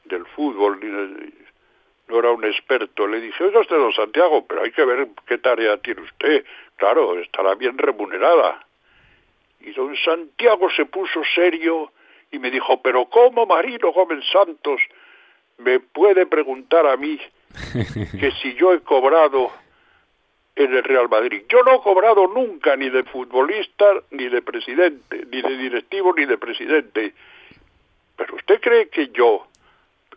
del 0.04 0.26
fútbol, 0.26 0.78
ni 0.80 1.43
no 2.08 2.18
era 2.18 2.30
un 2.30 2.44
experto, 2.44 3.06
le 3.06 3.20
dije, 3.20 3.44
oiga 3.44 3.60
usted, 3.60 3.76
don 3.76 3.92
Santiago, 3.92 4.46
pero 4.46 4.62
hay 4.62 4.72
que 4.72 4.84
ver 4.84 5.08
qué 5.26 5.38
tarea 5.38 5.76
tiene 5.78 6.02
usted. 6.02 6.44
Claro, 6.76 7.18
estará 7.18 7.54
bien 7.54 7.78
remunerada. 7.78 8.64
Y 9.60 9.72
don 9.72 9.96
Santiago 9.96 10.68
se 10.70 10.84
puso 10.84 11.22
serio 11.34 11.92
y 12.30 12.38
me 12.38 12.50
dijo, 12.50 12.82
pero 12.82 13.06
¿cómo 13.06 13.46
Marino 13.46 13.92
Gómez 13.92 14.24
Santos 14.30 14.80
me 15.58 15.80
puede 15.80 16.26
preguntar 16.26 16.86
a 16.86 16.96
mí 16.96 17.18
que 18.20 18.30
si 18.42 18.54
yo 18.54 18.74
he 18.74 18.80
cobrado 18.80 19.50
en 20.56 20.74
el 20.74 20.84
Real 20.84 21.08
Madrid? 21.08 21.44
Yo 21.48 21.62
no 21.62 21.76
he 21.76 21.80
cobrado 21.80 22.26
nunca 22.26 22.76
ni 22.76 22.90
de 22.90 23.04
futbolista, 23.04 23.86
ni 24.10 24.28
de 24.28 24.42
presidente, 24.42 25.24
ni 25.30 25.40
de 25.40 25.56
directivo, 25.56 26.12
ni 26.12 26.26
de 26.26 26.36
presidente. 26.36 27.14
Pero 28.16 28.34
usted 28.34 28.60
cree 28.60 28.88
que 28.88 29.08
yo 29.08 29.46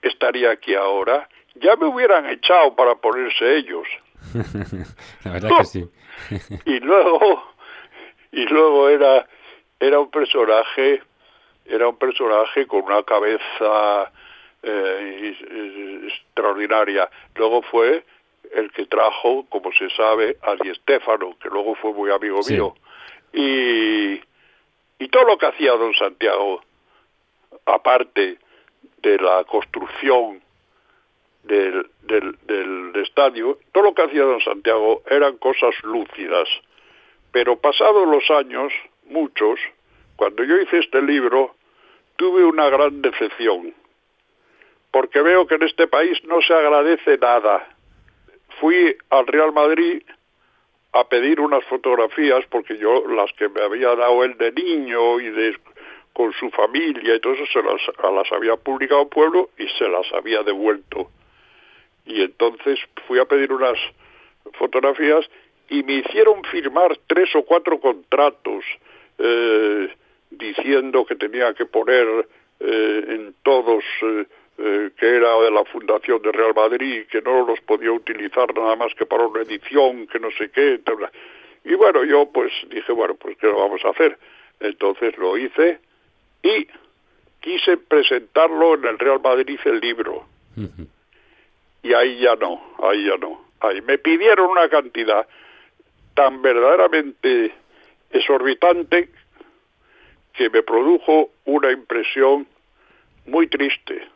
estaría 0.01 0.51
aquí 0.51 0.75
ahora? 0.75 1.29
Ya 1.61 1.75
me 1.75 1.85
hubieran 1.87 2.25
echado 2.29 2.75
para 2.75 2.95
ponerse 2.95 3.57
ellos. 3.57 3.87
La 5.23 5.31
verdad 5.31 5.49
que 5.57 5.65
sí. 5.65 5.89
y 6.65 6.79
luego 6.79 7.43
y 8.31 8.45
luego 8.45 8.89
era 8.89 9.27
era 9.79 9.99
un 9.99 10.09
personaje 10.09 11.01
era 11.65 11.87
un 11.87 11.97
personaje 11.97 12.65
con 12.65 12.83
una 12.83 13.03
cabeza 13.03 14.11
eh, 14.63 15.35
extraordinaria 16.07 17.09
luego 17.35 17.61
fue 17.61 18.03
el 18.53 18.71
que 18.71 18.85
trajo 18.87 19.45
como 19.49 19.71
se 19.73 19.89
sabe 19.91 20.37
a 20.41 20.55
Di 20.55 20.73
Stéfano 20.75 21.37
que 21.39 21.49
luego 21.49 21.75
fue 21.75 21.93
muy 21.93 22.09
amigo 22.11 22.41
Sí. 22.43 22.53
mío 22.53 22.73
y 23.33 24.19
y 24.99 25.07
todo 25.09 25.25
lo 25.25 25.37
que 25.37 25.45
hacía 25.45 25.73
don 25.73 25.93
Santiago 25.93 26.61
aparte 27.65 28.39
de 29.03 29.17
la 29.19 29.43
construcción 29.45 30.41
del, 31.47 31.89
del, 32.01 32.91
estadio, 32.95 33.59
todo 33.71 33.85
lo 33.85 33.93
que 33.93 34.03
hacía 34.03 34.23
don 34.23 34.41
Santiago 34.41 35.01
eran 35.09 35.37
cosas 35.37 35.73
lúcidas. 35.83 36.47
Pero 37.31 37.59
pasados 37.59 38.07
los 38.07 38.29
años, 38.31 38.73
muchos, 39.05 39.59
cuando 40.15 40.43
yo 40.43 40.57
hice 40.59 40.79
este 40.79 41.01
libro, 41.01 41.55
tuve 42.15 42.43
una 42.45 42.69
gran 42.69 43.01
decepción, 43.01 43.73
porque 44.91 45.21
veo 45.21 45.45
que 45.47 45.55
en 45.55 45.63
este 45.63 45.87
país 45.87 46.17
no 46.23 46.41
se 46.41 46.53
agradece 46.53 47.17
nada. 47.17 47.67
Fui 48.59 48.95
al 49.09 49.27
Real 49.27 49.53
Madrid 49.53 50.01
a 50.93 51.07
pedir 51.07 51.39
unas 51.39 51.63
fotografías, 51.65 52.45
porque 52.49 52.77
yo 52.77 53.07
las 53.07 53.31
que 53.33 53.49
me 53.49 53.61
había 53.61 53.95
dado 53.95 54.23
él 54.23 54.37
de 54.37 54.51
niño 54.51 55.19
y 55.19 55.29
de 55.29 55.57
con 56.13 56.33
su 56.33 56.49
familia 56.49 57.13
y 57.13 57.19
todo 57.19 57.33
eso 57.33 57.45
se 57.53 57.61
las, 57.61 57.79
las 58.11 58.31
había 58.31 58.55
publicado 58.55 59.07
pueblo 59.07 59.51
y 59.55 59.67
se 59.77 59.87
las 59.87 60.11
había 60.13 60.41
devuelto 60.41 61.11
y 62.07 62.21
entonces 62.21 62.79
fui 63.05 63.19
a 63.19 63.25
pedir 63.25 63.51
unas 63.51 63.77
fotografías 64.53 65.25
y 65.69 65.83
me 65.83 65.95
hicieron 65.95 66.43
firmar 66.45 66.97
tres 67.07 67.35
o 67.35 67.43
cuatro 67.43 67.79
contratos 67.79 68.63
eh, 69.17 69.93
diciendo 70.29 71.05
que 71.05 71.15
tenía 71.15 71.53
que 71.53 71.65
poner 71.65 72.27
eh, 72.59 73.05
en 73.09 73.35
todos 73.43 73.83
eh, 74.01 74.89
que 74.97 75.05
era 75.05 75.37
de 75.41 75.51
la 75.51 75.65
fundación 75.65 76.21
de 76.21 76.31
Real 76.31 76.53
Madrid 76.55 77.05
que 77.11 77.21
no 77.21 77.45
los 77.45 77.59
podía 77.61 77.91
utilizar 77.91 78.53
nada 78.55 78.75
más 78.75 78.93
que 78.95 79.05
para 79.05 79.27
una 79.27 79.41
edición 79.41 80.07
que 80.07 80.19
no 80.19 80.31
sé 80.31 80.49
qué 80.49 80.79
tal. 80.83 81.09
y 81.65 81.75
bueno 81.75 82.05
yo 82.05 82.31
pues 82.31 82.51
dije 82.69 82.91
bueno 82.93 83.15
pues 83.15 83.37
qué 83.37 83.47
lo 83.47 83.59
vamos 83.59 83.83
a 83.83 83.89
hacer 83.89 84.17
entonces 84.59 85.17
lo 85.17 85.37
hice 85.37 85.79
y 86.41 86.67
quise 87.41 87.77
presentarlo 87.77 88.75
en 88.75 88.85
el 88.85 88.97
Real 88.97 89.19
Madrid 89.21 89.59
el 89.65 89.79
libro 89.81 90.25
y 91.87 91.93
ahí 91.93 92.19
ya 92.19 92.35
no, 92.35 92.61
ahí 92.83 93.05
ya 93.05 93.17
no. 93.17 93.41
Ahí 93.59 93.81
me 93.81 93.97
pidieron 93.97 94.49
una 94.49 94.69
cantidad 94.69 95.27
tan 96.13 96.41
verdaderamente 96.41 97.53
exorbitante 98.11 99.09
que 100.33 100.49
me 100.49 100.61
produjo 100.63 101.29
una 101.45 101.71
impresión 101.71 102.47
muy 103.25 103.47
triste. 103.47 104.07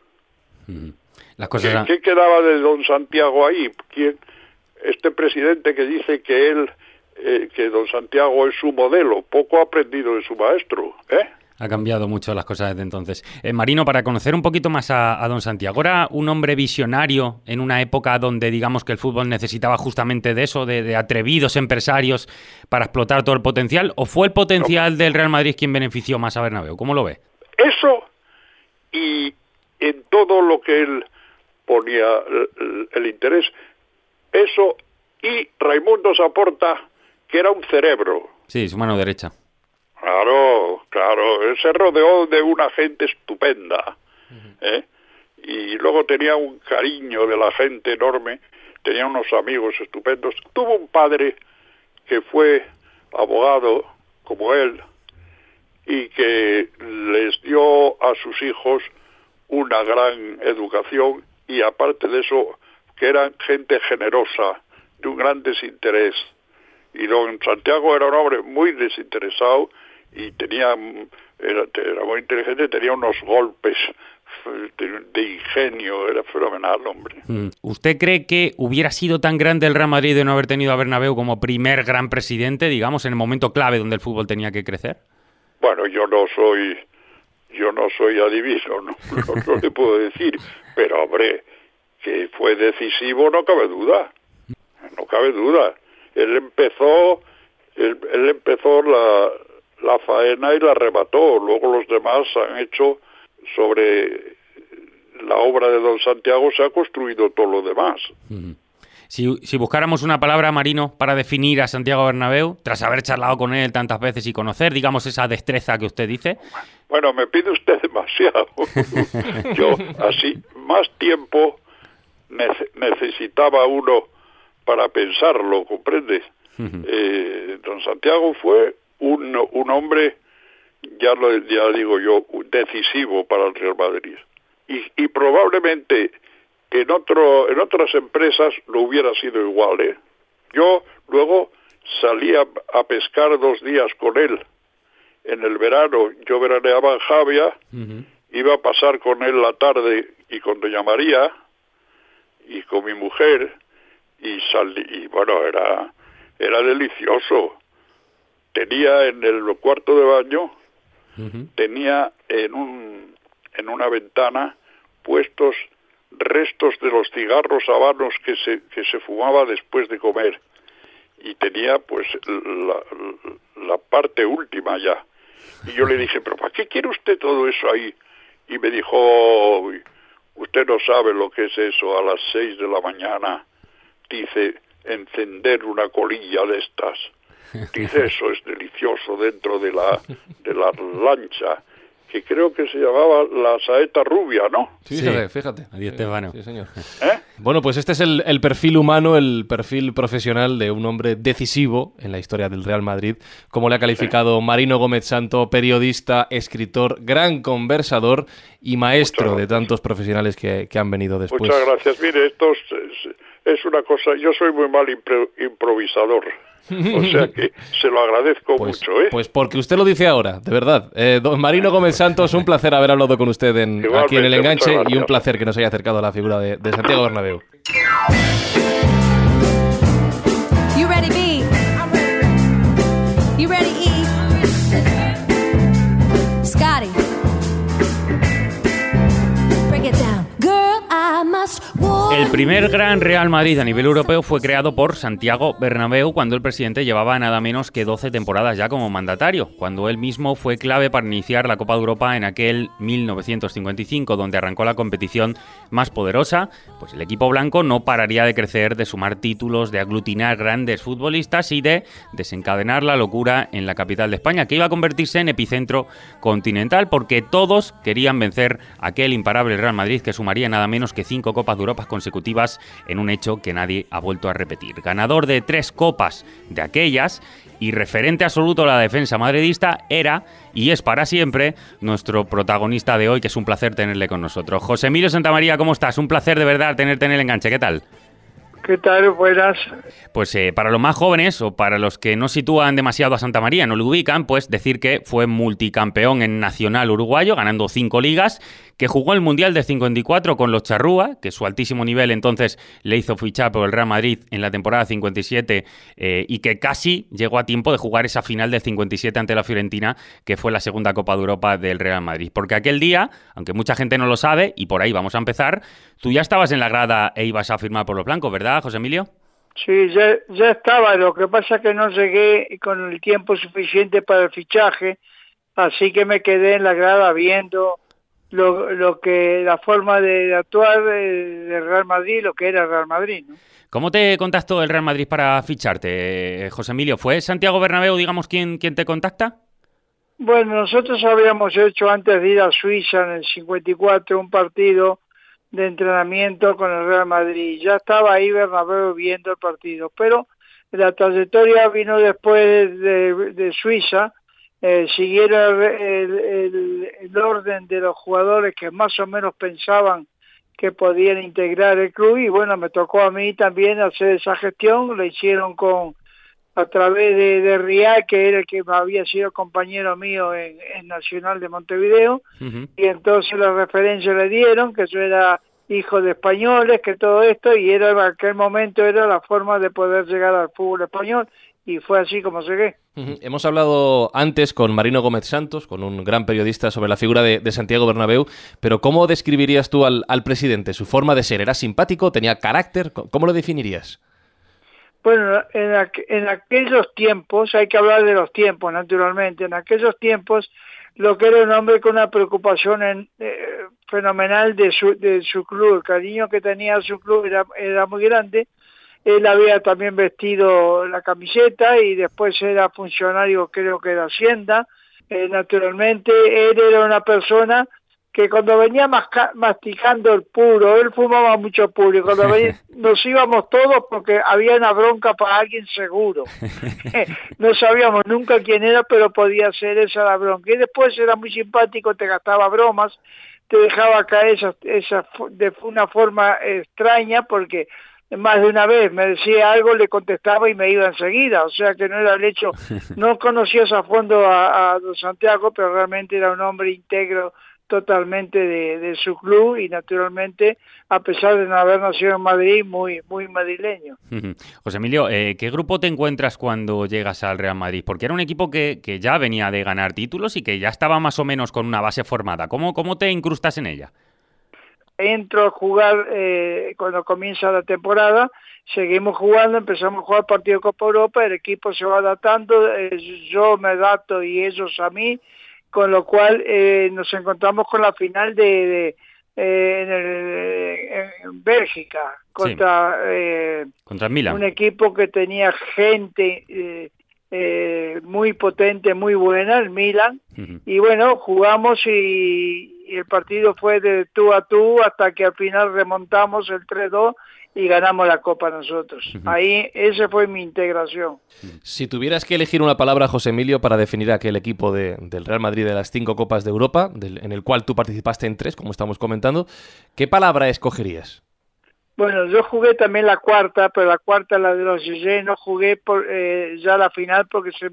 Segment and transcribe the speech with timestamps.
[1.36, 3.70] Las ¿Qué, cosas han- qué quedaba de don Santiago ahí?
[3.88, 4.18] ¿Quién?
[4.84, 6.70] Este presidente que dice que él,
[7.16, 11.28] eh, que don Santiago es su modelo, poco ha aprendido de su maestro, ¿eh?
[11.62, 13.24] Ha cambiado mucho las cosas desde entonces.
[13.44, 17.40] Eh, Marino, para conocer un poquito más a, a don Santiago, ¿era un hombre visionario
[17.46, 21.54] en una época donde digamos que el fútbol necesitaba justamente de eso, de, de atrevidos
[21.54, 22.28] empresarios
[22.68, 23.92] para explotar todo el potencial?
[23.94, 26.76] ¿O fue el potencial del Real Madrid quien benefició más a Bernabéu?
[26.76, 27.20] ¿Cómo lo ve?
[27.56, 28.06] Eso
[28.90, 29.32] y
[29.78, 31.04] en todo lo que él
[31.64, 32.06] ponía
[32.58, 33.46] el, el interés,
[34.32, 34.76] eso
[35.22, 36.88] y Raimundo Saporta,
[37.28, 38.30] que era un cerebro.
[38.48, 39.30] Sí, su mano derecha.
[40.02, 43.96] Claro, claro, él se rodeó de una gente estupenda.
[44.60, 44.82] ¿eh?
[45.36, 48.40] Y luego tenía un cariño de la gente enorme,
[48.82, 50.34] tenía unos amigos estupendos.
[50.54, 51.36] Tuvo un padre
[52.06, 52.66] que fue
[53.16, 53.84] abogado
[54.24, 54.82] como él
[55.86, 58.82] y que les dio a sus hijos
[59.46, 62.58] una gran educación y aparte de eso
[62.96, 64.62] que eran gente generosa,
[64.98, 66.16] de un gran desinterés.
[66.92, 69.70] Y don Santiago era un hombre muy desinteresado
[70.14, 70.76] y tenía
[71.38, 73.76] era, era muy inteligente, tenía unos golpes
[74.78, 77.16] de, ingenio, era fenomenal, hombre.
[77.26, 77.48] Mm.
[77.62, 80.76] ¿Usted cree que hubiera sido tan grande el Real Madrid de no haber tenido a
[80.76, 84.64] Bernabéu como primer gran presidente, digamos, en el momento clave donde el fútbol tenía que
[84.64, 84.98] crecer?
[85.60, 86.78] Bueno, yo no soy
[87.50, 90.38] yo no soy adivino, no, no, no le puedo decir,
[90.74, 91.44] pero hombre,
[92.02, 94.10] que fue decisivo no cabe duda,
[94.96, 95.74] no cabe duda.
[96.14, 97.20] Él empezó,
[97.76, 99.30] él, él empezó la,
[99.82, 102.98] la faena y la arrebató, luego los demás han hecho
[103.56, 104.36] sobre
[105.26, 108.00] la obra de don Santiago se ha construido todo lo demás.
[109.08, 113.52] Si, si buscáramos una palabra, Marino, para definir a Santiago Bernabéu, tras haber charlado con
[113.54, 116.38] él tantas veces y conocer, digamos, esa destreza que usted dice,
[116.88, 118.46] Bueno, me pide usted demasiado.
[119.54, 121.56] Yo, así, más tiempo
[122.30, 124.04] nece- necesitaba uno
[124.64, 126.22] para pensarlo, ¿comprende?
[126.58, 130.16] Eh, don Santiago fue un, un hombre,
[131.00, 134.16] ya lo ya digo yo, decisivo para el Real Madrid.
[134.68, 136.12] Y, y probablemente
[136.70, 139.96] en otro en otras empresas no hubiera sido igual, ¿eh?
[140.54, 141.50] Yo luego
[142.00, 144.38] salí a, a pescar dos días con él
[145.24, 146.10] en el verano.
[146.26, 147.58] Yo veraneaba en Javia,
[148.30, 151.30] iba a pasar con él la tarde y con Doña María
[152.46, 153.54] y con mi mujer
[154.20, 155.92] y salí y bueno era
[156.38, 157.58] era delicioso.
[158.52, 160.52] Tenía en el cuarto de baño
[161.54, 163.14] tenía en un
[163.54, 164.56] en una ventana
[165.02, 165.54] puestos
[166.10, 170.40] restos de los cigarros habanos que se que se fumaba después de comer.
[171.18, 172.82] Y tenía pues la,
[173.66, 175.04] la parte última ya.
[175.66, 177.94] Y yo le dije pero para qué quiere usted todo eso ahí
[178.48, 179.70] y me dijo
[180.34, 183.44] usted no sabe lo que es eso a las seis de la mañana
[184.08, 184.54] dice
[184.84, 186.98] encender una colilla de estas
[187.74, 190.00] dice eso es delicioso dentro de la
[190.44, 190.70] de la
[191.04, 191.62] lancha
[192.12, 194.68] que creo que se llamaba la saeta rubia, ¿no?
[194.84, 195.66] Sí, fíjate, fíjate.
[195.72, 196.30] Adiós, Estefano.
[196.32, 196.66] Sí, señor.
[197.00, 197.18] ¿Eh?
[197.38, 201.94] Bueno, pues este es el, el, perfil humano, el perfil profesional de un hombre decisivo
[201.98, 203.16] en la historia del Real Madrid,
[203.48, 204.44] como le ha calificado sí.
[204.44, 208.26] Marino Gómez Santo, periodista, escritor, gran conversador
[208.60, 211.40] y maestro de tantos profesionales que, que, han venido después.
[211.40, 211.98] Muchas gracias.
[212.02, 213.14] Mire, esto es,
[213.46, 216.24] es una cosa, yo soy muy mal impro improvisador.
[216.70, 219.08] O sea que se lo agradezco pues, mucho, ¿eh?
[219.10, 220.90] Pues porque usted lo dice ahora, de verdad.
[220.94, 224.34] Eh, don Marino Gómez Santos, un placer haber hablado con usted en, aquí en El
[224.34, 227.40] Enganche y un placer que nos haya acercado a la figura de, de Santiago Bernabéu.
[230.78, 231.42] You ready, B?
[233.38, 234.04] You ready, E?
[236.44, 237.11] Scotty.
[242.12, 246.42] El primer gran Real Madrid a nivel europeo fue creado por Santiago Bernabéu cuando el
[246.42, 250.90] presidente llevaba nada menos que 12 temporadas ya como mandatario, cuando él mismo fue clave
[250.90, 255.36] para iniciar la Copa de Europa en aquel 1955, donde arrancó la competición
[255.70, 260.36] más poderosa, pues el equipo blanco no pararía de crecer, de sumar títulos, de aglutinar
[260.36, 264.70] grandes futbolistas y de desencadenar la locura en la capital de España, que iba a
[264.70, 265.86] convertirse en epicentro
[266.20, 271.32] continental, porque todos querían vencer aquel imparable Real Madrid que sumaría nada menos que cinco
[271.32, 274.74] Copas de Europa consecutivas en un hecho que nadie ha vuelto a repetir.
[274.82, 277.22] Ganador de tres copas de aquellas
[277.60, 283.08] y referente absoluto a la defensa madridista era y es para siempre nuestro protagonista de
[283.08, 284.64] hoy, que es un placer tenerle con nosotros.
[284.64, 285.96] José Emilio Santamaría, ¿cómo estás?
[285.96, 287.50] Un placer de verdad tenerte en el enganche.
[287.50, 287.84] ¿Qué tal?
[288.64, 289.10] ¿Qué tal?
[289.10, 289.58] Buenas.
[290.14, 293.40] Pues eh, para los más jóvenes o para los que no sitúan demasiado a Santa
[293.40, 298.40] María, no lo ubican, pues decir que fue multicampeón en Nacional Uruguayo, ganando cinco ligas,
[298.82, 302.96] que jugó el Mundial de 54 con los Charrúa, que su altísimo nivel entonces le
[302.96, 305.64] hizo fichar por el Real Madrid en la temporada 57
[305.96, 309.44] eh, y que casi llegó a tiempo de jugar esa final del 57 ante la
[309.44, 312.32] Fiorentina, que fue la segunda Copa de Europa del Real Madrid.
[312.34, 315.62] Porque aquel día, aunque mucha gente no lo sabe, y por ahí vamos a empezar,
[316.00, 318.78] tú ya estabas en la grada e ibas a firmar por los blancos, ¿verdad, José
[318.78, 319.06] Emilio?
[319.64, 324.02] Sí, ya, ya estaba, lo que pasa es que no llegué con el tiempo suficiente
[324.02, 324.98] para el fichaje,
[325.54, 327.76] así que me quedé en la grada viendo
[328.32, 332.68] lo, lo que la forma de actuar del de Real Madrid, lo que era el
[332.68, 333.24] Real Madrid.
[333.28, 333.36] ¿no?
[333.70, 336.98] ¿Cómo te contactó el Real Madrid para ficharte, José Emilio?
[336.98, 339.36] ¿Fue Santiago Bernabéu, digamos, quien, quien te contacta?
[340.18, 345.00] Bueno, nosotros habíamos hecho antes de ir a Suiza en el 54 un partido
[345.50, 347.60] de entrenamiento con el Real Madrid.
[347.62, 350.26] Ya estaba ahí Bernabéu viendo el partido, pero
[350.70, 354.12] la trayectoria vino después de, de Suiza
[354.62, 360.06] eh, siguieron el, el, el, orden de los jugadores que más o menos pensaban
[360.56, 364.96] que podían integrar el club y bueno, me tocó a mí también hacer esa gestión,
[364.96, 365.94] lo hicieron con
[366.54, 370.86] a través de, de Rial, que era el que había sido compañero mío en, en
[370.86, 372.68] Nacional de Montevideo, uh -huh.
[372.76, 377.56] y entonces la referencia le dieron que yo era hijo de españoles, que todo esto,
[377.56, 381.26] y era en aquel momento era la forma de poder llegar al fútbol español,
[381.64, 382.76] y fue así como llegué.
[382.96, 383.18] Uh -huh.
[383.22, 387.40] Hemos hablado antes con Marino Gómez Santos, con un gran periodista sobre la figura de,
[387.40, 388.26] de Santiago Bernabéu,
[388.60, 390.72] pero ¿cómo describirías tú al, al, presidente?
[390.74, 391.40] ¿Su forma de ser?
[391.40, 392.12] ¿Era simpático?
[392.12, 392.92] ¿Tenía carácter?
[392.92, 394.00] ¿Cómo lo definirías?
[395.02, 399.98] Bueno, en, aqu en aquellos tiempos, hay que hablar de los tiempos, naturalmente, en aquellos
[399.98, 400.48] tiempos
[400.94, 405.44] lo que era un hombre con una preocupación en, eh, fenomenal de su, de su
[405.44, 408.46] club, el cariño que tenía a su club era, era muy grande,
[409.04, 414.66] él había también vestido la camiseta y después era funcionario creo que de Hacienda,
[415.10, 416.12] eh, naturalmente
[416.50, 417.66] él era una persona
[418.12, 423.04] que cuando venía masca- masticando el puro, él fumaba mucho puro, y cuando venía- nos
[423.06, 426.24] íbamos todos porque había una bronca para alguien seguro.
[427.38, 430.52] no sabíamos nunca quién era, pero podía ser esa la bronca.
[430.52, 432.98] Y después era muy simpático, te gastaba bromas,
[433.48, 437.66] te dejaba caer esa, esa, de una forma extraña porque
[438.16, 441.74] más de una vez me decía algo, le contestaba y me iba enseguida, o sea
[441.74, 442.50] que no era el hecho,
[442.96, 447.32] no conocías a fondo a, a don Santiago, pero realmente era un hombre íntegro
[447.72, 450.58] totalmente de, de su club y naturalmente,
[450.90, 453.96] a pesar de no haber nacido en Madrid, muy, muy madrileño.
[454.62, 457.82] José Emilio, eh, ¿qué grupo te encuentras cuando llegas al Real Madrid?
[457.82, 461.00] Porque era un equipo que, que ya venía de ganar títulos y que ya estaba
[461.00, 462.46] más o menos con una base formada.
[462.46, 463.90] ¿Cómo, cómo te incrustas en ella?
[465.02, 468.30] Entro a jugar eh, cuando comienza la temporada,
[468.74, 472.96] seguimos jugando, empezamos a jugar partido de Copa Europa, el equipo se va adaptando, eh,
[473.30, 475.18] yo me adapto y ellos a mí,
[475.70, 482.16] con lo cual eh, nos encontramos con la final de, de, en, el- en Bélgica
[482.32, 484.36] contra eh, Contra Milan.
[484.36, 486.44] un equipo que tenía gente
[487.34, 490.20] eh, muy potente, muy buena, el Milan,
[490.66, 495.34] y bueno, jugamos y, y el partido fue de tú a tú hasta que al
[495.34, 497.14] final remontamos el 3-2
[497.54, 499.12] y ganamos la Copa nosotros.
[499.24, 501.16] Ahí, esa fue mi integración.
[501.62, 505.40] Si tuvieras que elegir una palabra, José Emilio, para definir aquel equipo de- del Real
[505.40, 508.56] Madrid de las cinco Copas de Europa, del- en el cual tú participaste en tres,
[508.56, 509.46] como estamos comentando,
[509.96, 511.22] ¿qué palabra escogerías?
[511.96, 515.76] Bueno, yo jugué también la cuarta, pero la cuarta, la de los GG, no jugué
[515.76, 517.70] por, eh, ya la final porque se,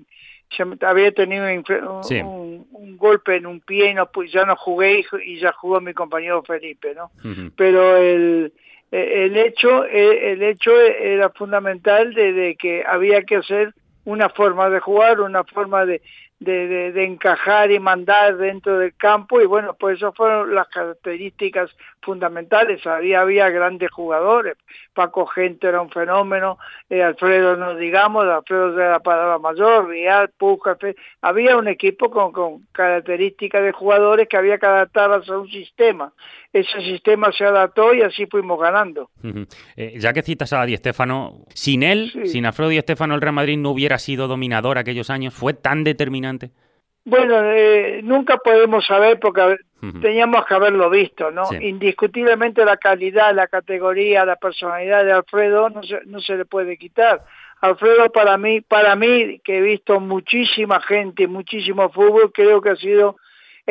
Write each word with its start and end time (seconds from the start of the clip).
se 0.50 0.64
había 0.86 1.12
tenido 1.14 1.46
un, 1.46 1.52
infe- 1.64 1.82
un- 1.88 2.04
Sí. 2.04 2.20
un- 2.20 2.68
un 2.72 2.98
golpe 2.98 3.36
en 3.38 3.46
un 3.46 3.62
pie 3.62 3.92
y 3.92 3.94
no, 3.94 4.10
ya 4.32 4.46
no 4.46 4.56
jugué 4.56 5.06
y, 5.24 5.40
ya 5.40 5.54
jugó 5.54 5.80
mi 5.80 5.94
compañero 5.94 6.44
Felipe, 6.44 6.94
¿no? 6.96 7.12
Pero 7.56 7.96
el, 7.98 8.52
eh, 8.92 9.26
el 9.26 9.38
hecho 9.38 9.86
eh, 9.86 10.32
el 10.34 10.44
hecho 10.44 10.72
era 10.80 11.30
fundamental 11.30 12.14
de, 12.14 12.34
de 12.34 12.56
que 12.56 12.84
había 12.86 13.22
que 13.24 13.38
hacer 13.38 13.74
una 14.06 14.30
forma 14.30 14.70
de 14.70 14.80
jugar, 14.80 15.22
una 15.22 15.44
forma 15.44 15.86
de, 15.86 16.02
de, 16.39 16.67
de- 16.67 16.91
de 16.93 17.04
encajar 17.04 17.69
y 17.71 17.80
mandar 17.80 18.38
dentro 18.38 18.78
del 18.80 18.95
campo 18.95 19.41
y 19.41 19.45
bueno, 19.45 19.75
pues 19.78 19.97
esas 19.97 20.15
fueron 20.15 20.56
las 20.56 20.67
características 20.69 21.69
fundamentales. 22.02 22.86
Había, 22.88 23.21
había 23.21 23.49
grandes 23.49 23.91
jugadores, 23.91 24.56
Paco 24.93 25.25
Gente 25.25 25.67
era 25.67 25.82
un 25.82 25.89
fenómeno, 25.89 26.58
eh, 26.89 27.04
Alfredo 27.04 27.56
no 27.58 27.75
digamos, 27.75 28.25
Alfredo 28.25 28.73
era 28.80 28.91
la 28.91 28.99
palabra 28.99 29.38
mayor, 29.38 29.88
Rial, 29.89 30.30
Puja, 30.38 30.75
Fe- 30.78 30.95
había 31.21 31.58
un 31.58 31.67
equipo 31.67 32.10
con, 32.10 32.32
con 32.32 32.65
características 32.71 33.62
de 33.63 33.71
jugadores 33.73 34.28
que 34.30 34.38
había 34.38 34.58
que 34.58 34.65
adaptarlas 34.65 35.30
a 35.30 35.38
un 35.39 35.49
sistema. 35.49 36.13
Ese 36.52 36.82
sistema 36.82 37.32
se 37.32 37.46
adaptó 37.46 37.94
y 37.94 38.02
así 38.02 38.26
fuimos 38.26 38.60
ganando. 38.60 39.10
Eh, 39.76 39.96
ya 40.00 40.14
que 40.14 40.24
citas 40.24 40.52
a 40.52 40.66
Di 40.66 40.76
Stéfano, 40.78 41.46
sin 41.54 41.84
él, 41.84 42.10
Sí. 42.12 42.26
sin 42.28 42.46
Alfredo 42.48 42.70
Di 42.70 42.80
Stéfano, 42.80 43.14
el 43.14 43.22
Real 43.22 43.34
Madrid 43.36 43.58
no 43.58 43.70
hubiera 43.70 44.00
sido 44.00 44.28
dominador 44.28 44.78
aquellos 44.80 45.10
años. 45.12 45.34
¿Fue 45.34 45.54
tan 45.54 45.84
determinante? 45.84 46.50
Bueno, 47.06 47.36
eh, 47.44 48.02
nunca 48.04 48.38
podemos 48.38 48.86
saber 48.86 49.20
porque 49.20 49.58
teníamos 50.02 50.46
que 50.46 50.54
haberlo 50.54 50.90
visto, 50.90 51.32
¿no? 51.32 51.46
Sí. 51.46 51.56
Indiscutiblemente 51.62 52.66
la 52.66 52.78
calidad, 52.78 53.34
la 53.34 53.48
categoría, 53.48 54.26
la 54.26 54.36
personalidad 54.36 55.06
de 55.06 55.14
Alfredo 55.14 55.70
no 55.70 55.82
se, 55.84 56.02
no 56.06 56.20
se 56.20 56.36
le 56.36 56.46
puede 56.46 56.78
quitar. 56.78 57.24
Alfredo 57.62 58.12
para 58.12 58.38
mí, 58.38 58.62
para 58.62 58.96
mí 58.96 59.40
que 59.44 59.58
he 59.58 59.62
visto 59.62 60.00
muchísima 60.00 60.82
gente, 60.82 61.28
muchísimo 61.28 61.90
fútbol, 61.90 62.32
creo 62.34 62.60
que 62.62 62.70
ha 62.72 62.76
sido 62.76 63.18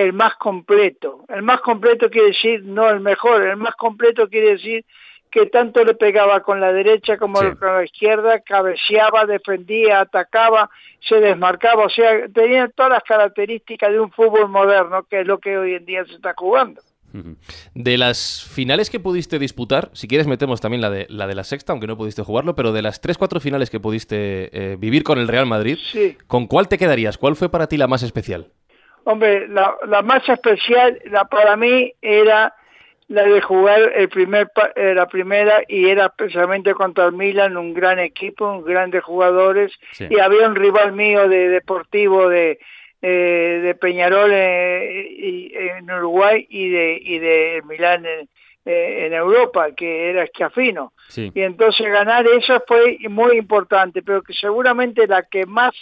el 0.05 0.13
más 0.13 0.35
completo. 0.37 1.25
El 1.29 1.43
más 1.43 1.61
completo 1.61 2.09
quiere 2.09 2.29
decir 2.29 2.63
no 2.65 2.89
el 2.89 3.01
mejor, 3.01 3.43
el 3.43 3.57
más 3.57 3.75
completo 3.75 4.29
quiere 4.29 4.51
decir 4.53 4.85
que 5.31 5.47
tanto 5.47 5.85
le 5.85 5.95
pegaba 5.95 6.41
con 6.41 6.61
la 6.61 6.73
derecha 6.73 7.19
como 7.19 7.41
Sí. 7.41 7.47
con 7.59 7.75
la 7.75 7.85
izquierda, 7.85 8.41
cabeceaba, 8.41 9.27
defendía, 9.27 10.01
atacaba, 10.01 10.71
se 11.01 11.17
desmarcaba, 11.21 11.85
o 11.85 11.91
sea, 11.91 12.29
tenía 12.33 12.69
todas 12.69 12.93
las 12.93 13.03
características 13.03 13.91
de 13.93 14.01
un 14.01 14.11
fútbol 14.11 14.49
moderno, 14.49 15.03
que 15.11 15.21
es 15.21 15.27
lo 15.27 15.39
que 15.39 15.59
hoy 15.59 15.75
en 15.75 15.85
día 15.85 16.05
se 16.07 16.15
está 16.15 16.33
jugando. 16.37 16.81
De 17.75 17.99
las 17.99 18.45
finales 18.55 18.91
que 18.91 19.01
pudiste 19.01 19.39
disputar, 19.39 19.91
si 19.93 20.07
quieres 20.09 20.27
metemos 20.27 20.61
también 20.61 20.81
la 20.81 20.91
de 20.91 21.07
la, 21.09 21.27
de 21.27 21.35
la 21.35 21.43
sexta, 21.45 21.73
aunque 21.73 21.87
no 21.87 21.97
pudiste 21.97 22.23
jugarlo, 22.23 22.55
pero 22.55 22.73
de 22.73 22.83
las 22.83 23.01
tres, 23.01 23.19
cuatro 23.19 23.41
finales 23.41 23.71
que 23.71 23.81
pudiste 23.81 24.17
eh, 24.53 24.77
vivir 24.79 25.03
con 25.05 25.19
el 25.19 25.27
Real 25.29 25.47
Madrid, 25.47 25.77
Sí. 25.93 26.17
¿con 26.27 26.47
cuál 26.47 26.69
te 26.69 26.79
quedarías? 26.79 27.19
¿Cuál 27.19 27.35
fue 27.35 27.49
para 27.51 27.67
ti 27.67 27.77
la 27.77 27.87
más 27.89 28.03
especial? 28.03 28.53
Hombre, 29.11 29.49
la, 29.49 29.75
la 29.87 30.03
más 30.03 30.29
especial 30.29 31.01
la, 31.07 31.25
para 31.25 31.57
mí 31.57 31.95
era 32.03 32.55
la 33.09 33.23
de 33.23 33.41
jugar 33.41 33.91
el 33.95 34.11
primer 34.11 34.51
eh, 34.77 34.93
la 34.95 35.07
primera 35.07 35.63
y 35.67 35.89
era 35.89 36.07
especialmente 36.07 36.75
contra 36.75 37.07
el 37.07 37.13
Milan, 37.15 37.57
un 37.57 37.73
gran 37.73 37.99
equipo, 37.99 38.47
un 38.51 38.65
grandes 38.65 39.03
jugadores 39.03 39.73
Sí. 39.93 40.07
y 40.11 40.19
había 40.21 40.47
un 40.47 40.57
rival 40.57 40.93
mío 40.93 41.27
de 41.27 41.49
deportivo 41.49 42.29
de 42.29 42.59
eh, 43.01 43.61
de 43.63 43.75
Peñarol 43.77 44.31
eh, 44.35 45.07
y- 45.11 45.53
en 45.57 45.91
Uruguay 45.91 46.47
y 46.51 46.69
de 46.69 46.99
y 47.01 47.19
de 47.19 47.63
Milán 47.67 48.05
en, 48.05 48.29
eh, 48.67 49.07
en 49.07 49.15
Europa, 49.15 49.69
que 49.75 50.11
era 50.11 50.27
Schiaffino. 50.27 50.93
Sí. 51.09 51.33
Y 51.35 51.41
entonces 51.41 51.87
ganar 51.91 52.27
esa 52.27 52.61
fue 52.69 52.99
muy 53.09 53.39
importante, 53.39 54.03
pero 54.03 54.21
que 54.21 54.35
seguramente 54.35 55.07
la 55.07 55.23
que 55.23 55.47
más 55.47 55.75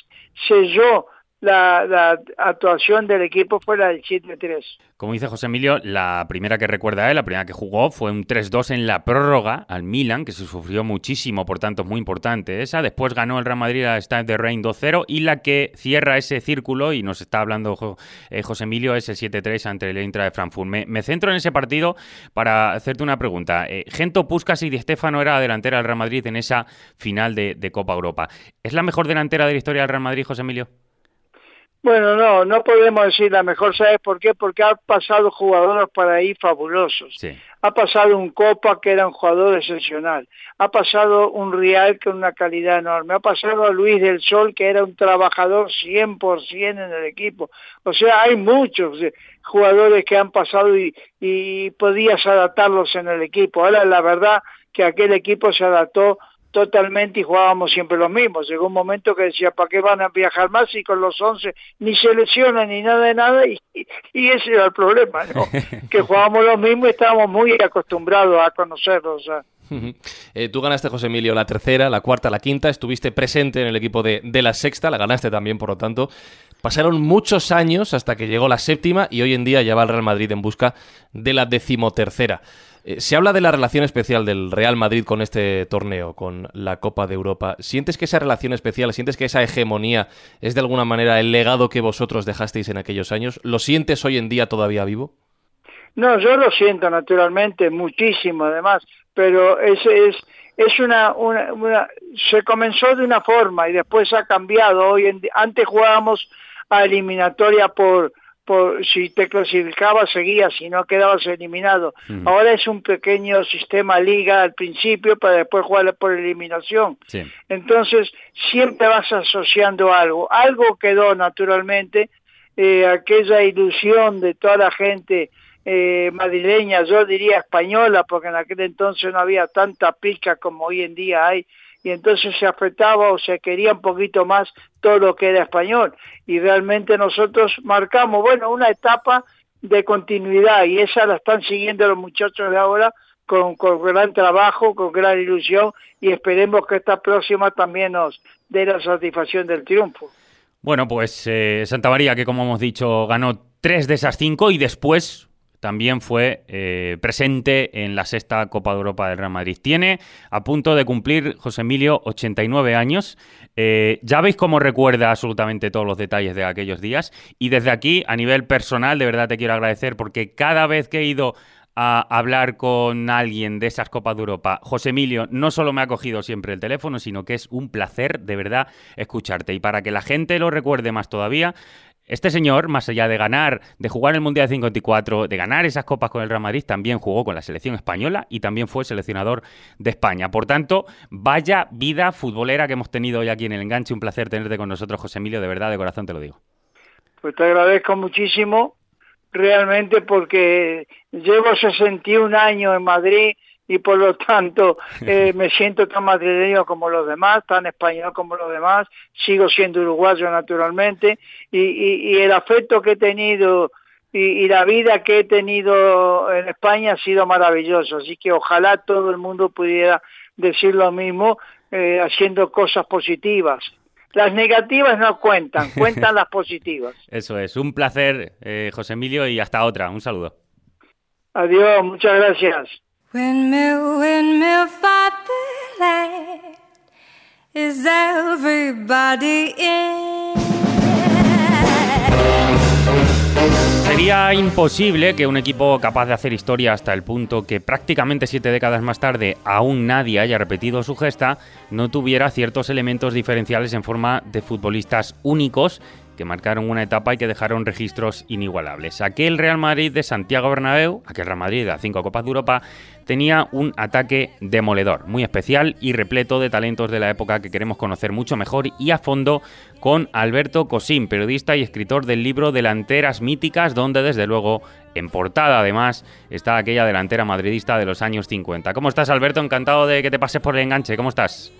selló 0.46 1.06
la, 1.40 2.18
actuación 2.38 3.06
del 3.06 3.22
equipo 3.22 3.60
fue 3.60 3.76
la 3.76 3.88
del 3.88 4.02
7-3. 4.02 4.64
Como 4.96 5.12
dice 5.12 5.26
José 5.26 5.46
Emilio, 5.46 5.78
la 5.82 6.24
primera 6.28 6.56
que 6.56 6.66
recuerda 6.66 7.10
él, 7.10 7.16
la 7.16 7.24
primera 7.24 7.44
que 7.44 7.52
jugó, 7.52 7.90
fue 7.90 8.10
un 8.10 8.24
3-2 8.24 8.70
en 8.72 8.86
la 8.86 9.04
prórroga 9.04 9.66
al 9.68 9.82
Milan, 9.82 10.24
que 10.24 10.32
se 10.32 10.46
sufrió 10.46 10.84
muchísimo, 10.84 11.44
por 11.44 11.58
tanto 11.58 11.82
es 11.82 11.88
muy 11.88 11.98
importante 11.98 12.62
esa. 12.62 12.80
Después 12.80 13.12
ganó 13.12 13.38
el 13.38 13.44
Real 13.44 13.58
Madrid 13.58 13.84
a 13.84 14.00
Stade 14.00 14.24
de 14.24 14.36
Reims 14.38 14.64
2-0 14.64 15.04
y 15.06 15.20
la 15.20 15.42
que 15.42 15.72
cierra 15.76 16.16
ese 16.16 16.40
círculo, 16.40 16.94
y 16.94 17.02
nos 17.02 17.20
está 17.20 17.40
hablando 17.40 17.98
eh, 18.30 18.42
José 18.42 18.64
Emilio, 18.64 18.94
es 18.94 19.08
el 19.08 19.16
7-3 19.16 19.66
ante 19.66 19.90
el 19.90 19.98
Eintracht 19.98 20.30
de 20.30 20.34
Frankfurt. 20.34 20.68
Me, 20.68 20.86
me 20.86 21.02
centro 21.02 21.30
en 21.30 21.36
ese 21.36 21.52
partido 21.52 21.96
para 22.32 22.72
hacerte 22.72 23.02
una 23.02 23.18
pregunta. 23.18 23.66
Eh, 23.68 23.84
Gento 23.88 24.26
Puskas 24.26 24.62
y 24.62 24.70
Di 24.70 24.78
Stéfano 24.78 25.20
era 25.20 25.38
delantera 25.38 25.76
del 25.76 25.86
Real 25.86 25.98
Madrid 25.98 26.26
en 26.26 26.36
esa 26.36 26.66
final 26.96 27.34
de, 27.34 27.54
de 27.54 27.70
Copa 27.70 27.92
Europa. 27.92 28.28
¿Es 28.62 28.72
la 28.72 28.82
mejor 28.82 29.06
delantera 29.06 29.46
de 29.46 29.52
la 29.52 29.58
historia 29.58 29.82
del 29.82 29.90
Real 29.90 30.02
Madrid, 30.02 30.24
José 30.24 30.40
Emilio? 30.40 30.68
Bueno, 31.86 32.16
no, 32.16 32.44
no 32.44 32.64
podemos 32.64 33.04
decir 33.04 33.30
la 33.30 33.44
mejor, 33.44 33.76
¿sabes 33.76 34.00
por 34.00 34.18
qué? 34.18 34.34
Porque 34.34 34.64
ha 34.64 34.74
pasado 34.74 35.30
jugadores 35.30 35.88
para 35.94 36.14
ahí 36.14 36.34
fabulosos. 36.34 37.14
Sí. 37.16 37.30
Ha 37.62 37.70
pasado 37.70 38.18
un 38.18 38.30
Copa 38.30 38.80
que 38.82 38.90
era 38.90 39.06
un 39.06 39.12
jugador 39.12 39.56
excepcional. 39.56 40.28
Ha 40.58 40.68
pasado 40.68 41.30
un 41.30 41.52
Real 41.52 41.96
con 42.02 42.16
una 42.16 42.32
calidad 42.32 42.80
enorme. 42.80 43.14
Ha 43.14 43.20
pasado 43.20 43.62
a 43.62 43.70
Luis 43.70 44.02
del 44.02 44.20
Sol 44.20 44.52
que 44.52 44.66
era 44.66 44.82
un 44.82 44.96
trabajador 44.96 45.70
100% 45.70 46.50
en 46.50 46.78
el 46.92 47.04
equipo. 47.04 47.50
O 47.84 47.92
sea, 47.92 48.22
hay 48.22 48.34
muchos 48.34 49.00
eh, 49.00 49.12
jugadores 49.44 50.04
que 50.04 50.16
han 50.16 50.32
pasado 50.32 50.76
y, 50.76 50.92
y 51.20 51.70
podías 51.70 52.26
adaptarlos 52.26 52.96
en 52.96 53.06
el 53.06 53.22
equipo. 53.22 53.64
Ahora 53.64 53.84
la 53.84 54.00
verdad 54.00 54.42
que 54.72 54.82
aquel 54.82 55.12
equipo 55.12 55.52
se 55.52 55.62
adaptó 55.62 56.18
totalmente 56.56 57.20
y 57.20 57.22
jugábamos 57.22 57.70
siempre 57.70 57.98
los 57.98 58.08
mismos. 58.08 58.48
Llegó 58.48 58.68
un 58.68 58.72
momento 58.72 59.14
que 59.14 59.24
decía, 59.24 59.50
¿para 59.50 59.68
qué 59.68 59.82
van 59.82 60.00
a 60.00 60.08
viajar 60.08 60.48
más 60.48 60.70
si 60.70 60.82
con 60.82 61.02
los 61.02 61.20
11 61.20 61.54
ni 61.80 61.94
se 61.94 62.14
lesionan 62.14 62.70
ni 62.70 62.80
nada 62.80 63.04
de 63.04 63.14
nada? 63.14 63.42
Y, 64.14 64.30
ese 64.30 64.52
era 64.52 64.64
el 64.64 64.72
problema, 64.72 65.24
¿no? 65.34 65.44
que 65.90 66.00
jugábamos 66.00 66.42
los 66.46 66.58
mismos 66.58 66.86
y 66.86 66.90
estábamos 66.92 67.28
muy 67.28 67.52
acostumbrados 67.62 68.40
a 68.42 68.50
conocerlos. 68.52 69.28
Eh, 70.32 70.48
tú 70.48 70.62
ganaste, 70.62 70.88
José 70.88 71.08
Emilio, 71.08 71.34
la 71.34 71.44
tercera, 71.44 71.90
la 71.90 72.00
cuarta, 72.00 72.30
la 72.30 72.38
quinta, 72.38 72.70
estuviste 72.70 73.12
presente 73.12 73.60
en 73.60 73.66
el 73.66 73.76
equipo 73.76 74.02
de, 74.02 74.22
de 74.24 74.40
la 74.40 74.54
sexta, 74.54 74.88
la 74.88 74.96
ganaste 74.96 75.30
también, 75.30 75.58
por 75.58 75.68
lo 75.68 75.76
tanto. 75.76 76.08
Pasaron 76.62 77.02
muchos 77.02 77.52
años 77.52 77.92
hasta 77.92 78.16
que 78.16 78.28
llegó 78.28 78.48
la 78.48 78.56
séptima 78.56 79.08
y 79.10 79.20
hoy 79.20 79.34
en 79.34 79.44
día 79.44 79.60
ya 79.60 79.74
va 79.74 79.82
el 79.82 79.90
Real 79.90 80.02
Madrid 80.02 80.32
en 80.32 80.40
busca 80.40 80.74
de 81.12 81.34
la 81.34 81.44
decimotercera. 81.44 82.40
Eh, 82.86 83.00
se 83.00 83.16
habla 83.16 83.32
de 83.32 83.40
la 83.40 83.50
relación 83.50 83.82
especial 83.82 84.24
del 84.24 84.52
Real 84.52 84.76
Madrid 84.76 85.04
con 85.04 85.20
este 85.20 85.66
torneo, 85.66 86.14
con 86.14 86.48
la 86.52 86.76
Copa 86.76 87.08
de 87.08 87.14
Europa. 87.14 87.56
¿Sientes 87.58 87.98
que 87.98 88.04
esa 88.04 88.20
relación 88.20 88.52
especial, 88.52 88.92
sientes 88.92 89.16
que 89.16 89.24
esa 89.24 89.42
hegemonía 89.42 90.06
es 90.40 90.54
de 90.54 90.60
alguna 90.60 90.84
manera 90.84 91.18
el 91.18 91.32
legado 91.32 91.68
que 91.68 91.80
vosotros 91.80 92.24
dejasteis 92.24 92.68
en 92.68 92.76
aquellos 92.76 93.10
años? 93.10 93.40
¿Lo 93.42 93.58
sientes 93.58 94.04
hoy 94.04 94.18
en 94.18 94.28
día 94.28 94.46
todavía 94.46 94.84
vivo? 94.84 95.10
No, 95.96 96.16
yo 96.20 96.36
lo 96.36 96.48
siento 96.52 96.88
naturalmente, 96.88 97.70
muchísimo 97.70 98.44
además, 98.44 98.84
pero 99.14 99.58
es, 99.58 99.80
es, 99.84 100.16
es 100.56 100.78
una, 100.78 101.12
una, 101.14 101.52
una, 101.54 101.88
se 102.30 102.44
comenzó 102.44 102.94
de 102.94 103.02
una 103.02 103.20
forma 103.20 103.68
y 103.68 103.72
después 103.72 104.12
ha 104.12 104.26
cambiado. 104.26 104.90
Hoy 104.90 105.06
en, 105.06 105.22
antes 105.34 105.66
jugábamos 105.66 106.28
a 106.70 106.84
eliminatoria 106.84 107.66
por, 107.66 108.12
por 108.46 108.86
si 108.86 109.10
te 109.10 109.28
clasificabas 109.28 110.10
seguías, 110.12 110.54
si 110.56 110.70
no 110.70 110.84
quedabas 110.84 111.26
eliminado. 111.26 111.92
Ahora 112.24 112.52
es 112.52 112.66
un 112.68 112.80
pequeño 112.80 113.42
sistema 113.44 113.98
liga 113.98 114.42
al 114.42 114.54
principio 114.54 115.18
para 115.18 115.38
después 115.38 115.64
jugar 115.64 115.92
por 115.96 116.12
eliminación. 116.12 116.96
Sí. 117.08 117.24
Entonces 117.48 118.10
siempre 118.52 118.86
vas 118.86 119.12
asociando 119.12 119.92
algo. 119.92 120.30
Algo 120.30 120.76
quedó 120.76 121.16
naturalmente, 121.16 122.08
eh, 122.56 122.86
aquella 122.86 123.42
ilusión 123.42 124.20
de 124.20 124.34
toda 124.34 124.56
la 124.56 124.70
gente 124.70 125.30
eh, 125.64 126.10
madrileña, 126.12 126.84
yo 126.84 127.04
diría 127.04 127.38
española, 127.38 128.04
porque 128.04 128.28
en 128.28 128.36
aquel 128.36 128.60
entonces 128.60 129.12
no 129.12 129.18
había 129.18 129.48
tanta 129.48 129.90
pica 129.90 130.36
como 130.36 130.66
hoy 130.66 130.82
en 130.82 130.94
día 130.94 131.26
hay, 131.26 131.44
y 131.86 131.90
entonces 131.90 132.34
se 132.36 132.46
afectaba 132.46 133.12
o 133.12 133.18
se 133.18 133.38
quería 133.38 133.74
un 133.74 133.80
poquito 133.80 134.24
más 134.24 134.52
todo 134.80 134.98
lo 134.98 135.14
que 135.14 135.28
era 135.28 135.44
español. 135.44 135.94
Y 136.26 136.40
realmente 136.40 136.98
nosotros 136.98 137.54
marcamos, 137.62 138.22
bueno, 138.22 138.50
una 138.50 138.68
etapa 138.68 139.22
de 139.62 139.84
continuidad 139.84 140.64
y 140.64 140.80
esa 140.80 141.06
la 141.06 141.14
están 141.14 141.42
siguiendo 141.42 141.86
los 141.86 141.96
muchachos 141.96 142.50
de 142.50 142.56
ahora 142.56 142.92
con, 143.24 143.54
con 143.54 143.80
gran 143.80 144.12
trabajo, 144.12 144.74
con 144.74 144.90
gran 144.90 145.20
ilusión 145.20 145.70
y 146.00 146.10
esperemos 146.10 146.66
que 146.66 146.74
esta 146.74 147.00
próxima 147.00 147.52
también 147.52 147.92
nos 147.92 148.20
dé 148.48 148.66
la 148.66 148.80
satisfacción 148.80 149.46
del 149.46 149.62
triunfo. 149.62 150.10
Bueno, 150.62 150.88
pues 150.88 151.24
eh, 151.28 151.62
Santa 151.66 151.88
María, 151.88 152.16
que 152.16 152.24
como 152.24 152.42
hemos 152.42 152.58
dicho, 152.58 153.06
ganó 153.06 153.44
tres 153.60 153.86
de 153.86 153.94
esas 153.94 154.18
cinco 154.18 154.50
y 154.50 154.58
después 154.58 155.25
también 155.60 156.00
fue 156.00 156.44
eh, 156.48 156.98
presente 157.00 157.84
en 157.84 157.96
la 157.96 158.04
sexta 158.04 158.46
Copa 158.46 158.72
de 158.72 158.78
Europa 158.78 159.08
del 159.08 159.18
Real 159.18 159.30
Madrid. 159.30 159.58
Tiene 159.60 160.00
a 160.30 160.44
punto 160.44 160.74
de 160.74 160.84
cumplir 160.84 161.36
José 161.38 161.62
Emilio 161.62 162.00
89 162.04 162.74
años. 162.74 163.18
Eh, 163.56 164.00
ya 164.02 164.20
veis 164.20 164.36
cómo 164.36 164.58
recuerda 164.58 165.10
absolutamente 165.10 165.70
todos 165.70 165.86
los 165.86 165.98
detalles 165.98 166.34
de 166.34 166.44
aquellos 166.44 166.80
días. 166.80 167.12
Y 167.38 167.48
desde 167.48 167.70
aquí, 167.70 168.04
a 168.06 168.16
nivel 168.16 168.44
personal, 168.44 168.98
de 168.98 169.06
verdad 169.06 169.28
te 169.28 169.36
quiero 169.36 169.54
agradecer 169.54 169.96
porque 169.96 170.34
cada 170.34 170.66
vez 170.66 170.88
que 170.88 170.98
he 170.98 171.04
ido 171.04 171.34
a 171.76 172.00
hablar 172.00 172.56
con 172.56 173.10
alguien 173.10 173.58
de 173.58 173.66
esas 173.66 173.90
Copas 173.90 174.16
de 174.16 174.20
Europa, 174.20 174.60
José 174.62 174.90
Emilio 174.90 175.28
no 175.30 175.50
solo 175.50 175.74
me 175.74 175.82
ha 175.82 175.86
cogido 175.86 176.22
siempre 176.22 176.54
el 176.54 176.60
teléfono, 176.60 176.98
sino 176.98 177.26
que 177.26 177.34
es 177.34 177.48
un 177.50 177.68
placer 177.68 178.20
de 178.20 178.34
verdad 178.34 178.68
escucharte. 178.96 179.52
Y 179.52 179.60
para 179.60 179.82
que 179.82 179.90
la 179.90 180.00
gente 180.00 180.38
lo 180.38 180.50
recuerde 180.50 180.90
más 180.90 181.10
todavía, 181.10 181.54
este 182.06 182.30
señor, 182.30 182.68
más 182.68 182.88
allá 182.88 183.08
de 183.08 183.16
ganar, 183.16 183.60
de 183.78 183.88
jugar 183.88 184.14
el 184.14 184.20
Mundial 184.20 184.48
54, 184.48 185.26
de 185.26 185.36
ganar 185.36 185.66
esas 185.66 185.84
copas 185.84 186.08
con 186.08 186.22
el 186.22 186.28
Real 186.28 186.40
Madrid, 186.40 186.62
también 186.64 186.98
jugó 186.98 187.24
con 187.24 187.34
la 187.34 187.42
selección 187.42 187.74
española 187.74 188.26
y 188.30 188.38
también 188.38 188.68
fue 188.68 188.84
seleccionador 188.84 189.42
de 189.78 189.90
España. 189.90 190.30
Por 190.30 190.46
tanto, 190.46 190.86
vaya 191.10 191.66
vida 191.72 192.12
futbolera 192.12 192.68
que 192.68 192.74
hemos 192.74 192.90
tenido 192.90 193.20
hoy 193.20 193.28
aquí 193.28 193.46
en 193.46 193.52
el 193.52 193.62
enganche. 193.62 193.92
Un 193.92 193.98
placer 193.98 194.28
tenerte 194.28 194.56
con 194.56 194.68
nosotros, 194.68 195.00
José 195.00 195.18
Emilio, 195.18 195.40
de 195.40 195.48
verdad, 195.48 195.70
de 195.70 195.78
corazón 195.78 196.06
te 196.06 196.12
lo 196.12 196.20
digo. 196.20 196.38
Pues 197.20 197.34
te 197.34 197.42
agradezco 197.42 197.96
muchísimo, 197.96 198.76
realmente, 199.32 200.00
porque 200.02 200.86
llevo 201.10 201.56
61 201.56 202.38
años 202.38 202.76
en 202.76 202.84
Madrid 202.84 203.36
y 203.68 203.78
por 203.78 203.98
lo 203.98 204.14
tanto 204.16 204.78
eh, 205.00 205.32
me 205.34 205.50
siento 205.50 205.86
tan 205.88 206.04
madrileño 206.04 206.64
como 206.64 206.90
los 206.90 207.06
demás, 207.06 207.44
tan 207.46 207.66
español 207.66 208.12
como 208.12 208.36
los 208.36 208.50
demás, 208.50 208.86
sigo 209.12 209.48
siendo 209.48 209.80
uruguayo 209.80 210.30
naturalmente 210.30 211.18
y, 211.50 211.60
y, 211.60 212.10
y 212.10 212.16
el 212.18 212.32
afecto 212.32 212.82
que 212.82 212.92
he 212.92 212.96
tenido 212.96 213.70
y, 214.12 214.18
y, 214.18 214.48
la 214.48 214.64
vida 214.64 215.02
que 215.02 215.18
he 215.18 215.24
tenido 215.24 216.32
en 216.32 216.48
España 216.48 216.92
ha 216.92 216.96
sido 216.96 217.26
maravilloso, 217.26 217.98
así 217.98 218.16
que 218.16 218.32
ojalá 218.32 218.78
todo 218.78 219.10
el 219.10 219.18
mundo 219.18 219.50
pudiera 219.50 220.00
decir 220.36 220.74
lo 220.74 220.90
mismo 220.92 221.38
eh, 221.70 222.00
haciendo 222.00 222.52
cosas 222.52 222.86
positivas. 222.86 223.64
Las 224.12 224.32
negativas 224.32 224.98
no 224.98 225.18
cuentan, 225.18 225.70
cuentan 225.76 226.14
las 226.14 226.28
positivas. 226.28 226.94
Eso 227.08 227.38
es, 227.38 227.56
un 227.56 227.74
placer, 227.74 228.34
eh, 228.40 228.70
José 228.72 228.92
Emilio, 228.92 229.26
y 229.26 229.40
hasta 229.40 229.64
otra. 229.64 229.90
Un 229.90 230.00
saludo. 230.00 230.36
Adiós, 231.34 231.84
muchas 231.84 232.14
gracias. 232.14 232.85
Windmill, 233.14 234.00
windmill, 234.00 234.66
fatherland, 234.66 236.56
is 237.54 237.86
everybody 237.86 239.54
in? 239.56 240.34
Sería 243.86 244.34
imposible 244.34 245.14
que 245.14 245.28
un 245.28 245.36
equipo 245.36 245.78
capaz 245.78 246.06
de 246.06 246.14
hacer 246.14 246.32
historia 246.32 246.72
hasta 246.72 246.92
el 246.92 247.04
punto 247.04 247.46
que 247.46 247.60
prácticamente 247.60 248.26
siete 248.26 248.50
décadas 248.50 248.82
más 248.82 248.98
tarde 248.98 249.36
aún 249.44 249.86
nadie 249.86 250.18
haya 250.18 250.36
repetido 250.36 250.82
su 250.82 250.96
gesta, 250.96 251.38
no 251.70 251.88
tuviera 251.88 252.28
ciertos 252.30 252.70
elementos 252.70 253.14
diferenciales 253.14 253.72
en 253.72 253.84
forma 253.84 254.24
de 254.26 254.42
futbolistas 254.42 255.14
únicos 255.22 255.80
que 256.16 256.24
marcaron 256.24 256.68
una 256.68 256.82
etapa 256.82 257.14
y 257.14 257.16
que 257.16 257.26
dejaron 257.26 257.66
registros 257.66 258.24
inigualables. 258.28 259.00
Aquel 259.00 259.38
Real 259.38 259.58
Madrid 259.58 259.92
de 259.92 260.02
Santiago 260.02 260.48
Bernabéu, 260.50 261.02
aquel 261.06 261.26
Real 261.26 261.38
Madrid 261.38 261.60
de 261.60 261.70
las 261.70 261.80
cinco 261.80 262.02
Copas 262.02 262.24
de 262.24 262.28
Europa, 262.28 262.62
tenía 263.04 263.48
un 263.52 263.72
ataque 263.76 264.30
demoledor, 264.40 265.06
muy 265.06 265.22
especial 265.22 265.76
y 265.80 265.92
repleto 265.92 266.40
de 266.40 266.50
talentos 266.50 266.90
de 266.90 266.98
la 266.98 267.10
época 267.10 267.40
que 267.40 267.50
queremos 267.50 267.76
conocer 267.76 268.12
mucho 268.12 268.36
mejor 268.36 268.66
y 268.78 268.90
a 268.90 268.98
fondo 268.98 269.42
con 269.80 270.08
Alberto 270.12 270.66
Cosín, 270.66 271.06
periodista 271.06 271.56
y 271.56 271.62
escritor 271.62 272.06
del 272.06 272.22
libro 272.22 272.50
Delanteras 272.50 273.20
Míticas, 273.20 273.74
donde 273.74 274.02
desde 274.02 274.26
luego 274.26 274.62
en 274.94 275.08
portada 275.08 275.60
además 275.60 276.04
está 276.30 276.56
aquella 276.56 276.84
delantera 276.84 277.24
madridista 277.24 277.78
de 277.78 277.84
los 277.84 278.02
años 278.02 278.26
50. 278.26 278.72
¿Cómo 278.74 278.88
estás 278.88 279.10
Alberto? 279.10 279.40
Encantado 279.40 279.86
de 279.86 280.02
que 280.02 280.10
te 280.10 280.18
pases 280.18 280.40
por 280.40 280.56
el 280.56 280.62
enganche. 280.62 280.96
¿Cómo 280.96 281.10
estás? 281.10 281.52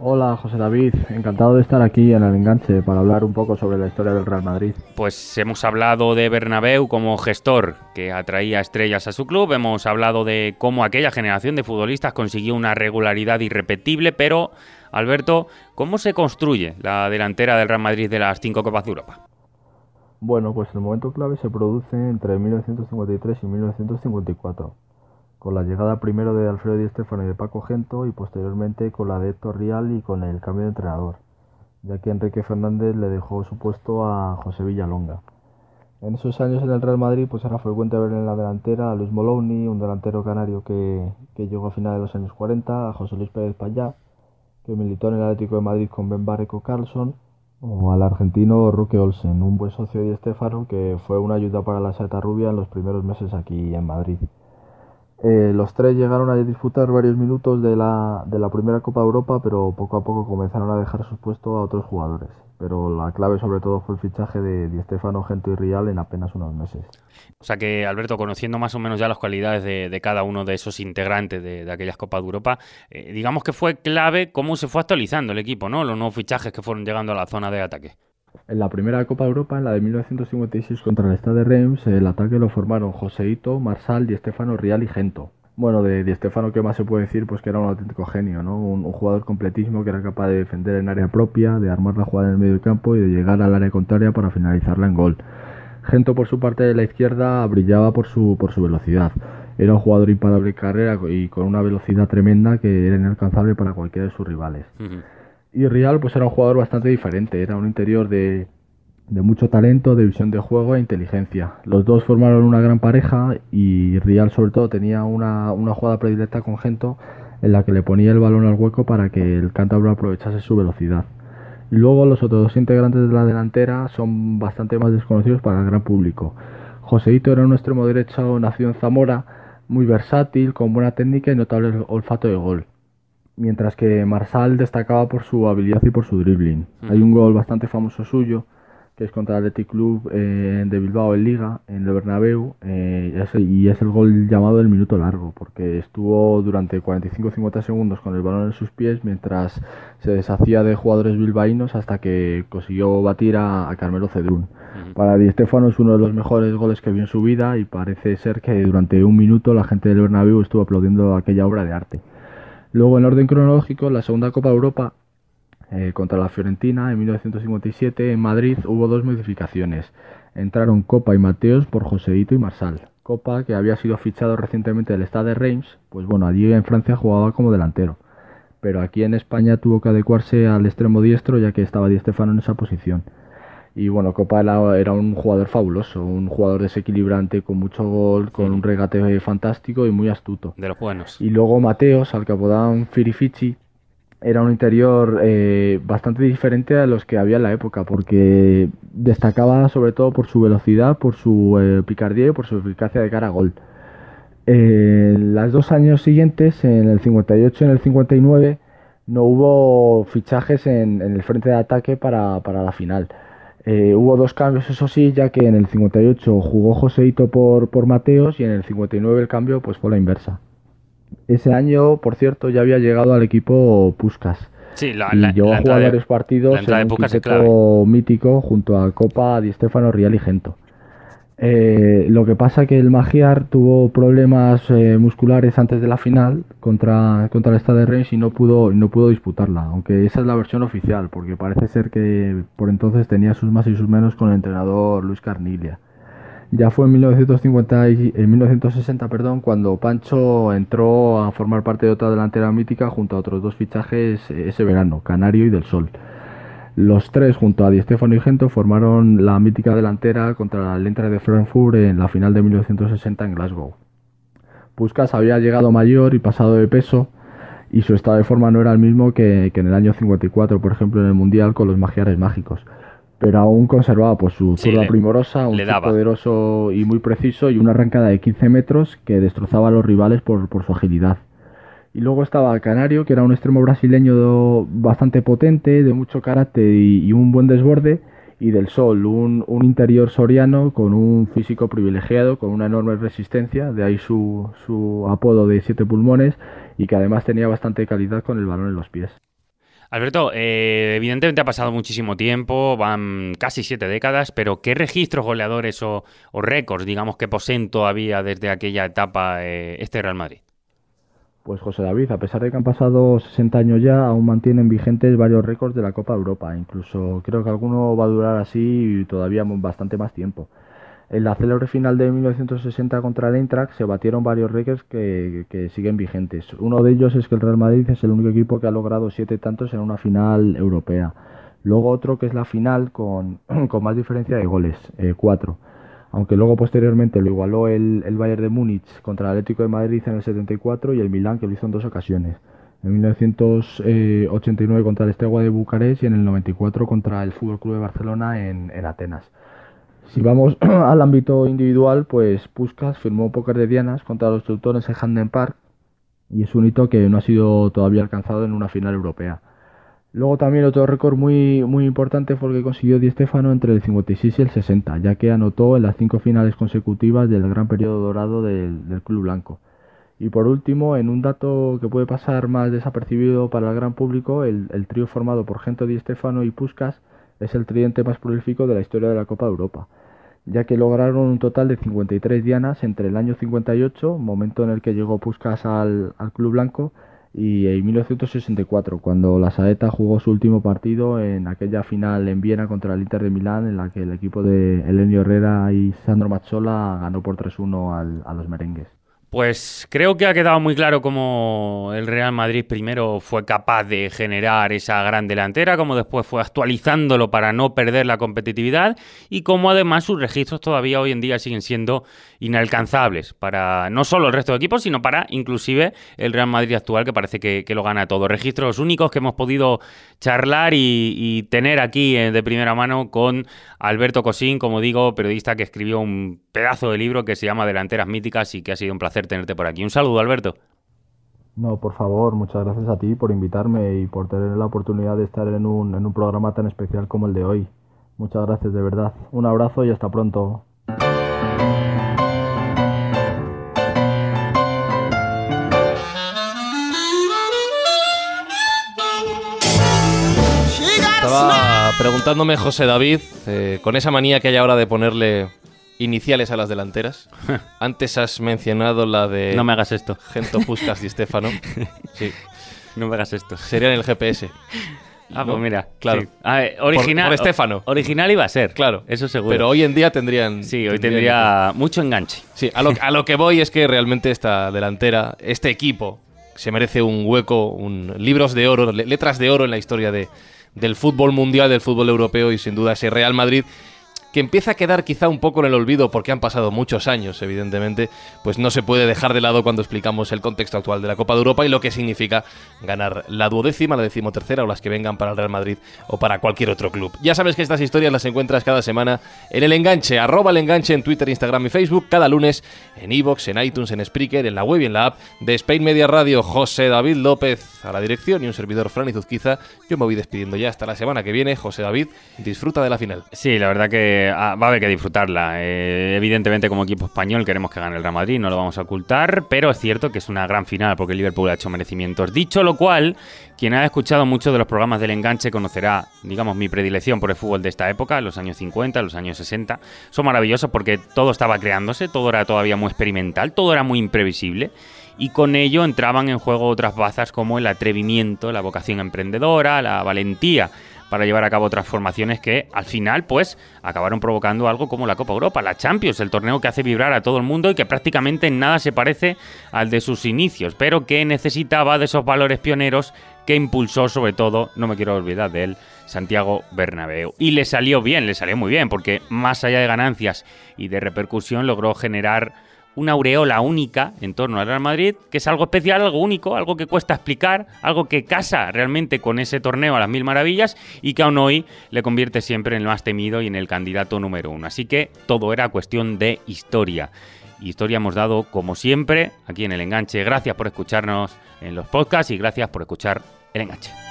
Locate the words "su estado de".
267.82-268.24